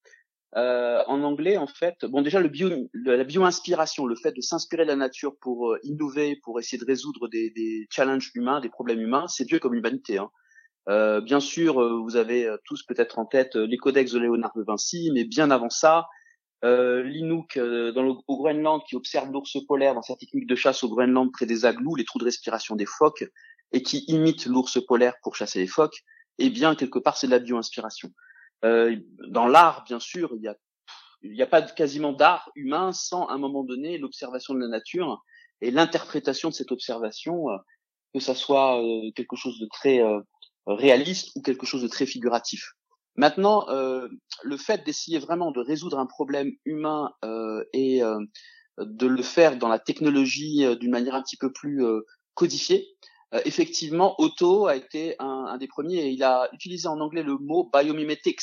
Euh, 0.55 1.03
en 1.07 1.23
anglais, 1.23 1.57
en 1.57 1.67
fait, 1.67 2.05
bon, 2.05 2.21
déjà 2.21 2.39
le 2.39 2.47
bio, 2.47 2.69
la 2.93 3.23
bio-inspiration, 3.23 4.05
le 4.05 4.15
fait 4.15 4.31
de 4.31 4.41
s'inspirer 4.41 4.83
de 4.83 4.87
la 4.87 4.95
nature 4.95 5.35
pour 5.41 5.71
euh, 5.71 5.79
innover, 5.83 6.39
pour 6.43 6.59
essayer 6.59 6.77
de 6.77 6.85
résoudre 6.85 7.27
des, 7.27 7.49
des 7.49 7.85
challenges 7.91 8.31
humains, 8.33 8.61
des 8.61 8.69
problèmes 8.69 9.01
humains, 9.01 9.27
c'est 9.27 9.47
vieux 9.47 9.59
comme 9.59 9.73
l'humanité. 9.73 10.17
Hein. 10.17 10.29
Euh, 10.89 11.19
bien 11.19 11.39
sûr, 11.39 11.81
euh, 11.81 11.99
vous 12.01 12.15
avez 12.15 12.45
euh, 12.45 12.57
tous 12.63 12.83
peut-être 12.83 13.19
en 13.19 13.25
tête 13.25 13.55
les 13.55 13.77
codex 13.77 14.11
de 14.11 14.19
Léonard 14.19 14.53
de 14.55 14.63
Vinci, 14.63 15.11
mais 15.13 15.25
bien 15.25 15.51
avant 15.51 15.69
ça, 15.69 16.05
l'Inuk 16.63 17.55
dans 17.57 18.01
le, 18.01 18.13
au 18.27 18.37
Groenland 18.37 18.81
qui 18.87 18.95
observe 18.95 19.31
l'ours 19.31 19.57
polaire 19.67 19.93
dans 19.93 20.01
sa 20.01 20.15
technique 20.15 20.47
de 20.47 20.55
chasse 20.55 20.83
au 20.83 20.89
Groenland 20.89 21.31
près 21.31 21.45
des 21.45 21.65
aglous, 21.65 21.95
les 21.95 22.03
trous 22.03 22.17
de 22.17 22.23
respiration 22.23 22.75
des 22.75 22.87
phoques, 22.87 23.25
et 23.73 23.83
qui 23.83 24.05
imite 24.07 24.47
l'ours 24.47 24.83
polaire 24.87 25.13
pour 25.21 25.35
chasser 25.35 25.59
les 25.59 25.67
phoques, 25.67 26.03
eh 26.39 26.49
bien 26.49 26.73
quelque 26.73 26.97
part 26.97 27.15
c'est 27.15 27.27
de 27.27 27.31
la 27.31 27.39
bio-inspiration. 27.39 28.09
Euh, 28.65 28.95
dans 29.29 29.47
l'art, 29.47 29.83
bien 29.85 29.99
sûr, 29.99 30.31
il 30.35 30.43
y 30.43 30.47
a 30.47 30.55
il 31.23 31.31
n'y 31.31 31.41
a 31.41 31.47
pas 31.47 31.63
quasiment 31.63 32.13
d'art 32.13 32.51
humain 32.55 32.91
sans 32.93 33.25
à 33.25 33.33
un 33.33 33.37
moment 33.39 33.63
donné 33.63 33.97
l'observation 33.97 34.53
de 34.53 34.59
la 34.59 34.67
nature 34.67 35.23
et 35.61 35.71
l'interprétation 35.71 36.49
de 36.49 36.53
cette 36.53 36.71
observation, 36.71 37.47
que 38.13 38.19
ça 38.19 38.35
soit 38.35 38.79
quelque 39.15 39.35
chose 39.35 39.59
de 39.59 39.65
très 39.65 39.99
réaliste 40.67 41.31
ou 41.35 41.41
quelque 41.41 41.65
chose 41.65 41.81
de 41.81 41.87
très 41.87 42.05
figuratif. 42.05 42.75
Maintenant, 43.17 43.67
euh, 43.69 44.07
le 44.43 44.57
fait 44.57 44.85
d'essayer 44.85 45.17
vraiment 45.17 45.51
de 45.51 45.59
résoudre 45.59 45.97
un 45.97 46.05
problème 46.05 46.51
humain 46.65 47.11
euh, 47.25 47.63
et 47.73 48.03
euh, 48.03 48.19
de 48.77 49.07
le 49.07 49.23
faire 49.23 49.57
dans 49.57 49.67
la 49.67 49.79
technologie 49.79 50.63
d'une 50.77 50.91
manière 50.91 51.15
un 51.15 51.23
petit 51.23 51.37
peu 51.37 51.51
plus 51.51 51.83
codifiée, 52.35 52.87
effectivement, 53.45 54.15
Otto 54.19 54.67
a 54.67 54.75
été 54.75 55.15
un, 55.19 55.45
un, 55.49 55.57
des 55.57 55.67
premiers 55.67 55.97
et 55.97 56.09
il 56.09 56.23
a 56.23 56.49
utilisé 56.53 56.87
en 56.87 56.99
anglais 56.99 57.23
le 57.23 57.37
mot 57.37 57.69
biomimetics. 57.73 58.41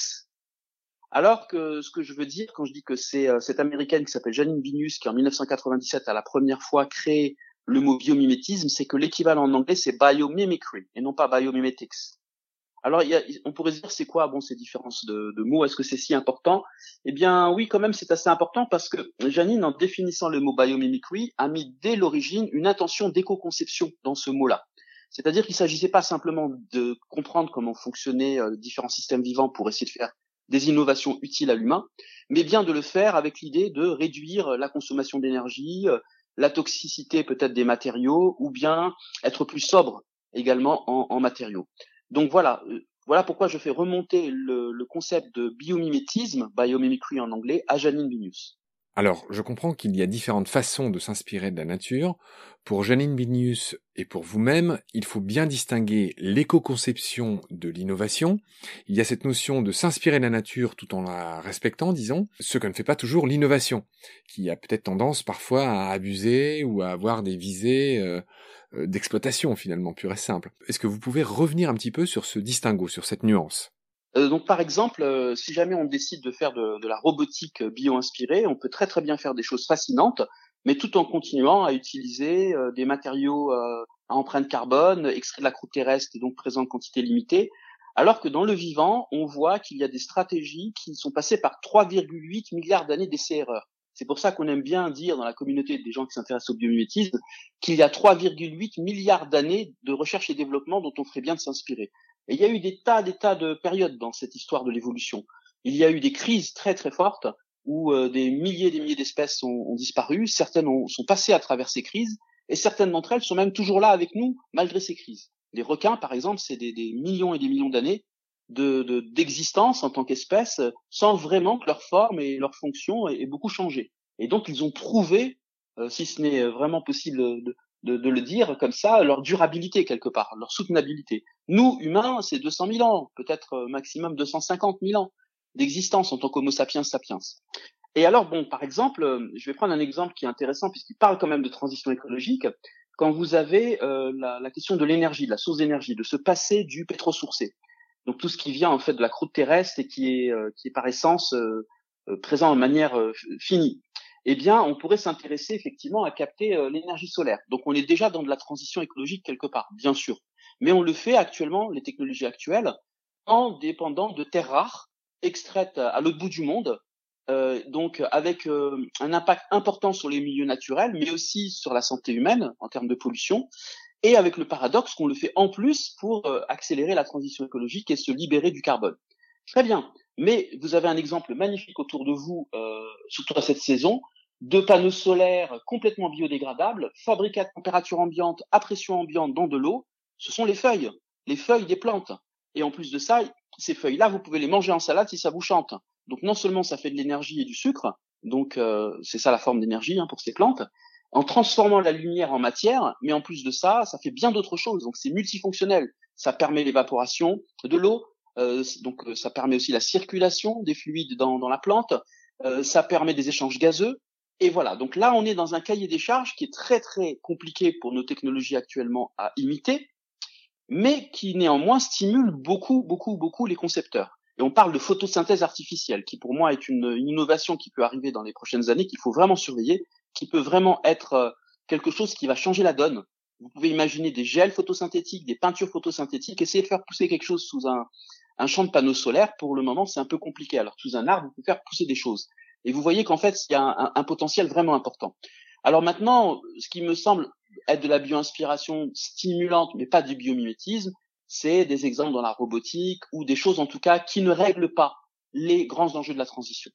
Alors 1.10 1.46
que 1.46 1.80
ce 1.80 1.90
que 1.90 2.02
je 2.02 2.12
veux 2.12 2.26
dire 2.26 2.50
quand 2.54 2.64
je 2.64 2.72
dis 2.72 2.82
que 2.82 2.96
c'est 2.96 3.28
cette 3.40 3.60
américaine 3.60 4.04
qui 4.04 4.10
s'appelle 4.10 4.32
Janine 4.32 4.60
Vinus 4.60 4.98
qui 4.98 5.08
en 5.08 5.14
1997 5.14 6.08
a 6.08 6.12
la 6.12 6.22
première 6.22 6.60
fois 6.60 6.86
créé 6.86 7.36
le 7.66 7.80
mot 7.80 7.96
biomimétisme, 7.96 8.68
c'est 8.68 8.84
que 8.84 8.96
l'équivalent 8.96 9.44
en 9.44 9.54
anglais 9.54 9.76
c'est 9.76 9.96
biomimicry 9.98 10.88
et 10.94 11.00
non 11.00 11.14
pas 11.14 11.28
biomimetics. 11.28 12.18
Alors, 12.84 13.02
y 13.02 13.14
a, 13.14 13.22
on 13.46 13.52
pourrait 13.52 13.72
se 13.72 13.80
dire, 13.80 13.90
c'est 13.90 14.04
quoi 14.04 14.28
bon 14.28 14.42
ces 14.42 14.54
différences 14.54 15.06
de, 15.06 15.32
de 15.38 15.42
mots? 15.42 15.64
Est-ce 15.64 15.74
que 15.74 15.82
c'est 15.82 15.96
si 15.96 16.12
important? 16.12 16.62
Eh 17.06 17.12
bien, 17.12 17.50
oui, 17.50 17.66
quand 17.66 17.78
même, 17.78 17.94
c'est 17.94 18.10
assez 18.10 18.28
important 18.28 18.66
parce 18.66 18.90
que 18.90 19.10
Janine, 19.26 19.64
en 19.64 19.70
définissant 19.70 20.28
le 20.28 20.38
mot 20.40 20.54
biomimicry, 20.54 21.32
a 21.38 21.48
mis 21.48 21.74
dès 21.80 21.96
l'origine 21.96 22.46
une 22.52 22.66
intention 22.66 23.08
d'éco-conception 23.08 23.90
dans 24.02 24.14
ce 24.14 24.30
mot-là. 24.30 24.66
C'est-à-dire 25.14 25.46
qu'il 25.46 25.54
s'agissait 25.54 25.88
pas 25.88 26.02
simplement 26.02 26.50
de 26.72 26.98
comprendre 27.08 27.50
comment 27.52 27.72
fonctionnaient 27.72 28.40
euh, 28.40 28.56
différents 28.56 28.88
systèmes 28.88 29.22
vivants 29.22 29.48
pour 29.48 29.68
essayer 29.68 29.86
de 29.86 29.90
faire 29.90 30.12
des 30.48 30.68
innovations 30.68 31.18
utiles 31.22 31.50
à 31.50 31.54
l'humain, 31.54 31.86
mais 32.28 32.42
bien 32.42 32.64
de 32.64 32.72
le 32.72 32.82
faire 32.82 33.14
avec 33.14 33.40
l'idée 33.40 33.70
de 33.70 33.86
réduire 33.86 34.58
la 34.58 34.68
consommation 34.68 35.20
d'énergie, 35.20 35.88
euh, 35.88 36.00
la 36.36 36.50
toxicité 36.50 37.22
peut-être 37.22 37.54
des 37.54 37.64
matériaux, 37.64 38.34
ou 38.40 38.50
bien 38.50 38.92
être 39.22 39.44
plus 39.44 39.60
sobre 39.60 40.02
également 40.32 40.82
en, 40.90 41.20
matériaux. 41.20 41.68
Donc 42.10 42.32
voilà, 42.32 42.64
euh, 42.66 42.80
voilà 43.06 43.22
pourquoi 43.22 43.46
je 43.46 43.56
fais 43.56 43.70
remonter 43.70 44.30
le, 44.32 44.84
concept 44.88 45.32
de 45.36 45.48
biomimétisme, 45.50 46.48
biomimicry 46.56 47.20
en 47.20 47.30
anglais, 47.30 47.62
à 47.68 47.78
Janine 47.78 48.08
Binius. 48.08 48.58
Alors, 48.96 49.26
je 49.28 49.42
comprends 49.42 49.74
qu'il 49.74 49.96
y 49.96 50.02
a 50.02 50.06
différentes 50.06 50.48
façons 50.48 50.88
de 50.88 51.00
s'inspirer 51.00 51.50
de 51.50 51.56
la 51.56 51.64
nature. 51.64 52.16
Pour 52.64 52.84
Janine 52.84 53.16
Binius 53.16 53.76
et 53.96 54.04
pour 54.04 54.22
vous-même, 54.22 54.78
il 54.94 55.04
faut 55.04 55.20
bien 55.20 55.46
distinguer 55.46 56.14
l'éco-conception 56.16 57.40
de 57.50 57.68
l'innovation. 57.68 58.38
Il 58.86 58.94
y 58.94 59.00
a 59.00 59.04
cette 59.04 59.24
notion 59.24 59.62
de 59.62 59.72
s'inspirer 59.72 60.18
de 60.18 60.22
la 60.22 60.30
nature 60.30 60.76
tout 60.76 60.94
en 60.94 61.02
la 61.02 61.40
respectant, 61.40 61.92
disons, 61.92 62.28
ce 62.38 62.56
que 62.56 62.68
ne 62.68 62.72
fait 62.72 62.84
pas 62.84 62.94
toujours 62.94 63.26
l'innovation, 63.26 63.84
qui 64.28 64.48
a 64.48 64.56
peut-être 64.56 64.84
tendance 64.84 65.24
parfois 65.24 65.68
à 65.68 65.90
abuser 65.90 66.62
ou 66.62 66.82
à 66.82 66.90
avoir 66.90 67.24
des 67.24 67.36
visées 67.36 67.98
euh, 67.98 68.20
euh, 68.74 68.86
d'exploitation 68.86 69.56
finalement 69.56 69.92
pure 69.92 70.12
et 70.12 70.16
simple. 70.16 70.52
Est-ce 70.68 70.78
que 70.78 70.86
vous 70.86 71.00
pouvez 71.00 71.24
revenir 71.24 71.68
un 71.68 71.74
petit 71.74 71.90
peu 71.90 72.06
sur 72.06 72.24
ce 72.24 72.38
distinguo, 72.38 72.86
sur 72.86 73.04
cette 73.04 73.24
nuance? 73.24 73.73
Donc 74.16 74.46
par 74.46 74.60
exemple, 74.60 75.02
euh, 75.02 75.34
si 75.34 75.52
jamais 75.52 75.74
on 75.74 75.84
décide 75.84 76.22
de 76.22 76.30
faire 76.30 76.52
de, 76.52 76.86
la 76.86 76.96
robotique 76.96 77.62
bio-inspirée, 77.62 78.46
on 78.46 78.56
peut 78.56 78.68
très 78.68 78.86
très 78.86 79.00
bien 79.00 79.16
faire 79.16 79.34
des 79.34 79.42
choses 79.42 79.66
fascinantes, 79.66 80.22
mais 80.64 80.76
tout 80.76 80.96
en 80.96 81.04
continuant 81.04 81.64
à 81.64 81.72
utiliser 81.72 82.54
des 82.74 82.84
matériaux 82.86 83.52
à 83.52 83.84
empreinte 84.08 84.48
carbone, 84.48 85.06
extraits 85.06 85.40
de 85.40 85.44
la 85.44 85.50
croûte 85.50 85.72
terrestre 85.72 86.16
et 86.16 86.20
donc 86.20 86.36
présents 86.36 86.62
en 86.62 86.66
quantité 86.66 87.02
limitée, 87.02 87.50
alors 87.96 88.20
que 88.20 88.28
dans 88.28 88.44
le 88.44 88.52
vivant, 88.52 89.06
on 89.12 89.24
voit 89.24 89.58
qu'il 89.58 89.78
y 89.78 89.84
a 89.84 89.88
des 89.88 89.98
stratégies 89.98 90.72
qui 90.72 90.94
sont 90.94 91.10
passées 91.10 91.40
par 91.40 91.58
3,8 91.62 92.54
milliards 92.54 92.86
d'années 92.86 93.06
d'essais-erreurs. 93.06 93.68
C'est 93.94 94.04
pour 94.04 94.18
ça 94.18 94.32
qu'on 94.32 94.48
aime 94.48 94.62
bien 94.62 94.90
dire 94.90 95.16
dans 95.16 95.24
la 95.24 95.32
communauté 95.32 95.78
des 95.78 95.92
gens 95.92 96.04
qui 96.04 96.14
s'intéressent 96.14 96.50
au 96.50 96.58
biomimétisme 96.58 97.18
qu'il 97.60 97.76
y 97.76 97.82
a 97.82 97.88
3,8 97.88 98.82
milliards 98.82 99.28
d'années 99.28 99.72
de 99.84 99.92
recherche 99.92 100.28
et 100.30 100.34
développement 100.34 100.80
dont 100.80 100.92
on 100.98 101.04
ferait 101.04 101.20
bien 101.20 101.36
de 101.36 101.40
s'inspirer. 101.40 101.92
Et 102.28 102.34
il 102.34 102.40
y 102.40 102.44
a 102.44 102.48
eu 102.48 102.60
des 102.60 102.80
tas, 102.80 103.02
des 103.02 103.16
tas 103.16 103.34
de 103.34 103.54
périodes 103.54 103.98
dans 103.98 104.12
cette 104.12 104.34
histoire 104.34 104.64
de 104.64 104.70
l'évolution. 104.70 105.24
Il 105.64 105.76
y 105.76 105.84
a 105.84 105.90
eu 105.90 106.00
des 106.00 106.12
crises 106.12 106.52
très 106.52 106.74
très 106.74 106.90
fortes 106.90 107.26
où 107.64 107.92
euh, 107.92 108.08
des 108.08 108.30
milliers 108.30 108.66
et 108.66 108.70
des 108.70 108.80
milliers 108.80 108.96
d'espèces 108.96 109.42
ont, 109.42 109.74
disparu, 109.74 110.26
certaines 110.26 110.68
sont 110.88 111.04
passées 111.04 111.32
à 111.32 111.38
travers 111.38 111.68
ces 111.68 111.82
crises, 111.82 112.18
et 112.48 112.56
certaines 112.56 112.92
d'entre 112.92 113.12
elles 113.12 113.22
sont 113.22 113.34
même 113.34 113.52
toujours 113.52 113.80
là 113.80 113.88
avec 113.88 114.14
nous 114.14 114.36
malgré 114.52 114.80
ces 114.80 114.94
crises. 114.94 115.30
Les 115.54 115.62
requins, 115.62 115.96
par 115.96 116.12
exemple, 116.12 116.40
c'est 116.40 116.56
des, 116.56 116.92
millions 116.94 117.34
et 117.34 117.38
des 117.38 117.48
millions 117.48 117.70
d'années 117.70 118.04
de 118.50 119.00
d'existence 119.12 119.82
en 119.84 119.88
tant 119.90 120.04
qu'espèce 120.04 120.60
sans 120.90 121.14
vraiment 121.14 121.58
que 121.58 121.64
leur 121.64 121.82
forme 121.82 122.20
et 122.20 122.36
leur 122.36 122.54
fonction 122.54 123.08
aient, 123.08 123.24
beaucoup 123.24 123.48
changé. 123.48 123.90
Et 124.18 124.28
donc 124.28 124.48
ils 124.48 124.62
ont 124.62 124.70
prouvé, 124.70 125.38
euh, 125.78 125.88
si 125.88 126.04
ce 126.04 126.20
n'est 126.20 126.44
vraiment 126.44 126.82
possible 126.82 127.42
de, 127.42 127.56
de, 127.84 128.08
le 128.08 128.20
dire 128.22 128.56
comme 128.58 128.72
ça, 128.72 129.04
leur 129.04 129.22
durabilité 129.22 129.84
quelque 129.84 130.08
part, 130.08 130.34
leur 130.38 130.50
soutenabilité. 130.50 131.24
Nous, 131.48 131.78
humains, 131.80 132.22
c'est 132.22 132.38
200 132.38 132.72
000 132.72 132.88
ans, 132.88 133.12
peut-être 133.14 133.54
euh, 133.54 133.66
maximum 133.68 134.16
250 134.16 134.78
000 134.82 135.00
ans 135.00 135.12
d'existence 135.54 136.12
en 136.12 136.18
tant 136.18 136.28
qu'Homo 136.28 136.50
sapiens 136.50 136.82
sapiens. 136.82 137.18
Et 137.94 138.06
alors, 138.06 138.28
bon, 138.28 138.44
par 138.44 138.62
exemple, 138.62 139.04
euh, 139.04 139.30
je 139.36 139.50
vais 139.50 139.54
prendre 139.54 139.72
un 139.72 139.78
exemple 139.78 140.14
qui 140.14 140.24
est 140.24 140.28
intéressant 140.28 140.70
puisqu'il 140.70 140.96
parle 140.96 141.18
quand 141.18 141.28
même 141.28 141.42
de 141.42 141.48
transition 141.48 141.90
écologique. 141.92 142.46
Quand 142.96 143.12
vous 143.12 143.34
avez 143.34 143.78
la, 143.80 144.38
la, 144.38 144.50
question 144.52 144.76
de 144.76 144.84
l'énergie, 144.84 145.26
de 145.26 145.30
la 145.32 145.36
source 145.36 145.58
d'énergie, 145.58 145.96
de 145.96 146.04
se 146.04 146.14
passer 146.14 146.62
du 146.62 146.86
pétro-sourcé 146.86 147.52
donc 148.06 148.18
tout 148.18 148.28
ce 148.28 148.36
qui 148.36 148.52
vient 148.52 148.70
en 148.70 148.78
fait 148.78 148.94
de 148.94 149.02
la 149.02 149.08
croûte 149.08 149.32
terrestre 149.32 149.80
et 149.80 149.86
qui 149.86 150.08
est 150.08 150.30
euh, 150.30 150.50
qui 150.56 150.68
est 150.68 150.72
par 150.72 150.86
essence 150.86 151.32
euh, 151.32 151.66
euh, 152.08 152.20
présent 152.20 152.54
de 152.54 152.60
manière 152.60 153.00
finie. 153.40 153.80
Eh 154.26 154.34
bien, 154.34 154.62
on 154.62 154.74
pourrait 154.74 154.96
s'intéresser 154.96 155.54
effectivement 155.54 156.04
à 156.04 156.10
capter 156.10 156.56
l'énergie 156.70 157.08
solaire. 157.08 157.38
Donc, 157.50 157.62
on 157.66 157.74
est 157.74 157.86
déjà 157.86 158.10
dans 158.10 158.22
de 158.22 158.28
la 158.28 158.36
transition 158.36 158.80
écologique 158.80 159.24
quelque 159.24 159.46
part, 159.46 159.68
bien 159.76 159.94
sûr. 159.94 160.18
Mais 160.60 160.72
on 160.72 160.82
le 160.82 160.92
fait 160.92 161.16
actuellement, 161.16 161.70
les 161.70 161.82
technologies 161.82 162.26
actuelles, 162.26 162.72
en 163.26 163.58
dépendant 163.58 164.12
de 164.12 164.24
terres 164.24 164.48
rares 164.48 164.90
extraites 165.22 165.78
à 165.78 166.00
l'autre 166.00 166.18
bout 166.18 166.28
du 166.28 166.42
monde, 166.42 166.78
euh, 167.30 167.62
donc 167.68 168.02
avec 168.12 168.46
un 168.46 169.12
impact 169.12 169.42
important 169.50 169.92
sur 169.92 170.10
les 170.10 170.20
milieux 170.20 170.44
naturels, 170.44 170.92
mais 170.92 171.10
aussi 171.10 171.50
sur 171.50 171.72
la 171.72 171.80
santé 171.80 172.12
humaine 172.12 172.52
en 172.60 172.68
termes 172.68 172.88
de 172.88 172.94
pollution, 172.94 173.48
et 174.02 174.16
avec 174.16 174.36
le 174.36 174.46
paradoxe 174.46 174.94
qu'on 174.94 175.06
le 175.06 175.14
fait 175.14 175.32
en 175.34 175.48
plus 175.48 175.96
pour 175.98 176.26
euh, 176.26 176.42
accélérer 176.48 176.94
la 176.94 177.04
transition 177.04 177.46
écologique 177.46 177.90
et 177.90 177.96
se 177.96 178.12
libérer 178.12 178.50
du 178.50 178.60
carbone. 178.60 178.96
Très 179.46 179.62
bien, 179.62 179.90
mais 180.18 180.50
vous 180.60 180.74
avez 180.74 180.88
un 180.88 180.96
exemple 180.96 181.34
magnifique 181.34 181.78
autour 181.78 182.04
de 182.04 182.12
vous, 182.12 182.48
euh, 182.54 182.84
surtout 183.08 183.34
à 183.36 183.42
cette 183.42 183.60
saison, 183.60 184.00
de 184.40 184.60
panneaux 184.60 184.90
solaires 184.90 185.58
complètement 185.66 186.10
biodégradables, 186.10 186.90
fabriqués 187.04 187.40
à 187.40 187.44
température 187.46 188.00
ambiante, 188.00 188.42
à 188.52 188.60
pression 188.60 189.00
ambiante 189.00 189.34
dans 189.34 189.46
de 189.46 189.56
l'eau. 189.56 189.86
Ce 190.18 190.32
sont 190.32 190.44
les 190.44 190.54
feuilles, 190.54 190.90
les 191.26 191.36
feuilles 191.36 191.66
des 191.66 191.76
plantes. 191.76 192.12
Et 192.54 192.62
en 192.62 192.70
plus 192.70 192.90
de 192.90 192.98
ça, 192.98 193.22
ces 193.58 193.74
feuilles-là, 193.74 194.08
vous 194.08 194.18
pouvez 194.18 194.38
les 194.38 194.46
manger 194.46 194.72
en 194.72 194.78
salade 194.78 195.08
si 195.08 195.18
ça 195.18 195.30
vous 195.30 195.40
chante. 195.40 195.74
Donc 196.06 196.22
non 196.22 196.34
seulement 196.34 196.62
ça 196.62 196.76
fait 196.76 196.90
de 196.90 196.96
l'énergie 196.96 197.40
et 197.40 197.44
du 197.44 197.54
sucre, 197.54 197.94
donc 198.22 198.56
euh, 198.56 198.96
c'est 199.02 199.18
ça 199.18 199.30
la 199.30 199.38
forme 199.38 199.60
d'énergie 199.60 199.98
hein, 199.98 200.06
pour 200.08 200.20
ces 200.20 200.32
plantes, 200.32 200.62
en 201.12 201.22
transformant 201.22 201.80
la 201.80 201.92
lumière 201.92 202.32
en 202.32 202.38
matière, 202.38 202.94
mais 203.02 203.12
en 203.12 203.20
plus 203.20 203.44
de 203.44 203.50
ça, 203.50 203.84
ça 203.84 203.98
fait 204.02 204.10
bien 204.10 204.32
d'autres 204.32 204.56
choses. 204.56 204.82
Donc 204.82 204.96
c'est 204.96 205.10
multifonctionnel. 205.10 205.88
Ça 206.16 206.32
permet 206.32 206.64
l'évaporation 206.64 207.38
de 207.64 207.76
l'eau, 207.76 208.04
donc 208.36 209.06
euh, 209.06 209.14
ça 209.14 209.30
permet 209.30 209.56
aussi 209.56 209.72
la 209.72 209.80
circulation 209.80 210.62
des 210.62 210.74
fluides 210.74 211.16
dans, 211.16 211.38
dans 211.38 211.48
la 211.48 211.58
plante, 211.58 211.94
euh, 212.44 212.62
ça 212.62 212.82
permet 212.82 213.14
des 213.14 213.28
échanges 213.28 213.58
gazeux. 213.58 214.00
Et 214.40 214.50
voilà, 214.50 214.74
donc 214.76 214.96
là 214.96 215.12
on 215.14 215.24
est 215.24 215.34
dans 215.34 215.54
un 215.54 215.60
cahier 215.60 215.86
des 215.86 215.98
charges 215.98 216.34
qui 216.34 216.44
est 216.44 216.52
très 216.52 216.80
très 216.80 217.20
compliqué 217.22 217.72
pour 217.80 217.92
nos 217.92 218.02
technologies 218.02 218.56
actuellement 218.56 219.12
à 219.16 219.32
imiter, 219.36 219.88
mais 220.68 221.10
qui 221.12 221.36
néanmoins 221.36 221.78
stimule 221.78 222.32
beaucoup 222.32 222.82
beaucoup 222.82 223.16
beaucoup 223.16 223.46
les 223.46 223.54
concepteurs. 223.54 224.18
Et 224.38 224.42
on 224.42 224.50
parle 224.50 224.72
de 224.72 224.80
photosynthèse 224.80 225.44
artificielle, 225.44 226.04
qui 226.04 226.18
pour 226.18 226.34
moi 226.34 226.52
est 226.52 226.68
une, 226.68 226.92
une 226.96 227.08
innovation 227.08 227.56
qui 227.56 227.70
peut 227.70 227.84
arriver 227.84 228.10
dans 228.10 228.22
les 228.22 228.32
prochaines 228.32 228.68
années, 228.68 228.88
qu'il 228.88 228.98
faut 228.98 229.12
vraiment 229.12 229.36
surveiller, 229.36 229.86
qui 230.12 230.26
peut 230.28 230.40
vraiment 230.40 230.80
être 230.84 231.12
euh, 231.12 231.30
quelque 231.68 231.92
chose 231.92 232.14
qui 232.14 232.26
va 232.26 232.34
changer 232.34 232.64
la 232.64 232.72
donne. 232.72 233.04
Vous 233.38 233.48
pouvez 233.50 233.68
imaginer 233.68 234.10
des 234.10 234.24
gels 234.24 234.50
photosynthétiques, 234.50 235.26
des 235.26 235.36
peintures 235.36 235.68
photosynthétiques, 235.68 236.42
essayer 236.42 236.62
de 236.62 236.68
faire 236.68 236.84
pousser 236.84 237.08
quelque 237.08 237.22
chose 237.22 237.44
sous 237.44 237.68
un, 237.68 237.86
un 238.38 238.46
champ 238.46 238.64
de 238.64 238.70
panneaux 238.70 238.94
solaires. 238.94 239.32
Pour 239.38 239.54
le 239.54 239.62
moment, 239.62 239.86
c'est 239.86 240.00
un 240.00 240.04
peu 240.04 240.18
compliqué. 240.18 240.58
Alors 240.58 240.74
sous 240.78 240.96
un 240.96 241.06
arbre, 241.06 241.26
vous 241.26 241.32
pouvez 241.32 241.44
faire 241.44 241.62
pousser 241.64 241.86
des 241.86 241.94
choses. 241.94 242.28
Et 242.64 242.72
vous 242.72 242.82
voyez 242.82 243.04
qu'en 243.04 243.16
fait, 243.16 243.36
il 243.48 243.52
y 243.52 243.56
a 243.56 243.92
un, 243.94 244.04
potentiel 244.04 244.48
vraiment 244.48 244.74
important. 244.74 245.16
Alors 245.64 245.82
maintenant, 245.82 246.40
ce 246.58 246.68
qui 246.68 246.82
me 246.82 246.94
semble 246.94 247.28
être 247.68 247.82
de 247.82 247.88
la 247.88 247.98
bio-inspiration 247.98 248.90
stimulante, 248.94 249.70
mais 249.74 249.86
pas 249.86 250.02
du 250.02 250.16
biomimétisme, 250.16 250.92
c'est 251.26 251.64
des 251.64 251.86
exemples 251.86 252.12
dans 252.12 252.22
la 252.22 252.32
robotique 252.32 253.02
ou 253.12 253.24
des 253.24 253.36
choses 253.36 253.60
en 253.60 253.66
tout 253.66 253.80
cas 253.80 253.98
qui 253.98 254.22
ne 254.22 254.30
règlent 254.30 254.72
pas 254.72 254.94
les 255.32 255.66
grands 255.66 255.96
enjeux 255.96 256.14
de 256.14 256.18
la 256.18 256.26
transition. 256.26 256.70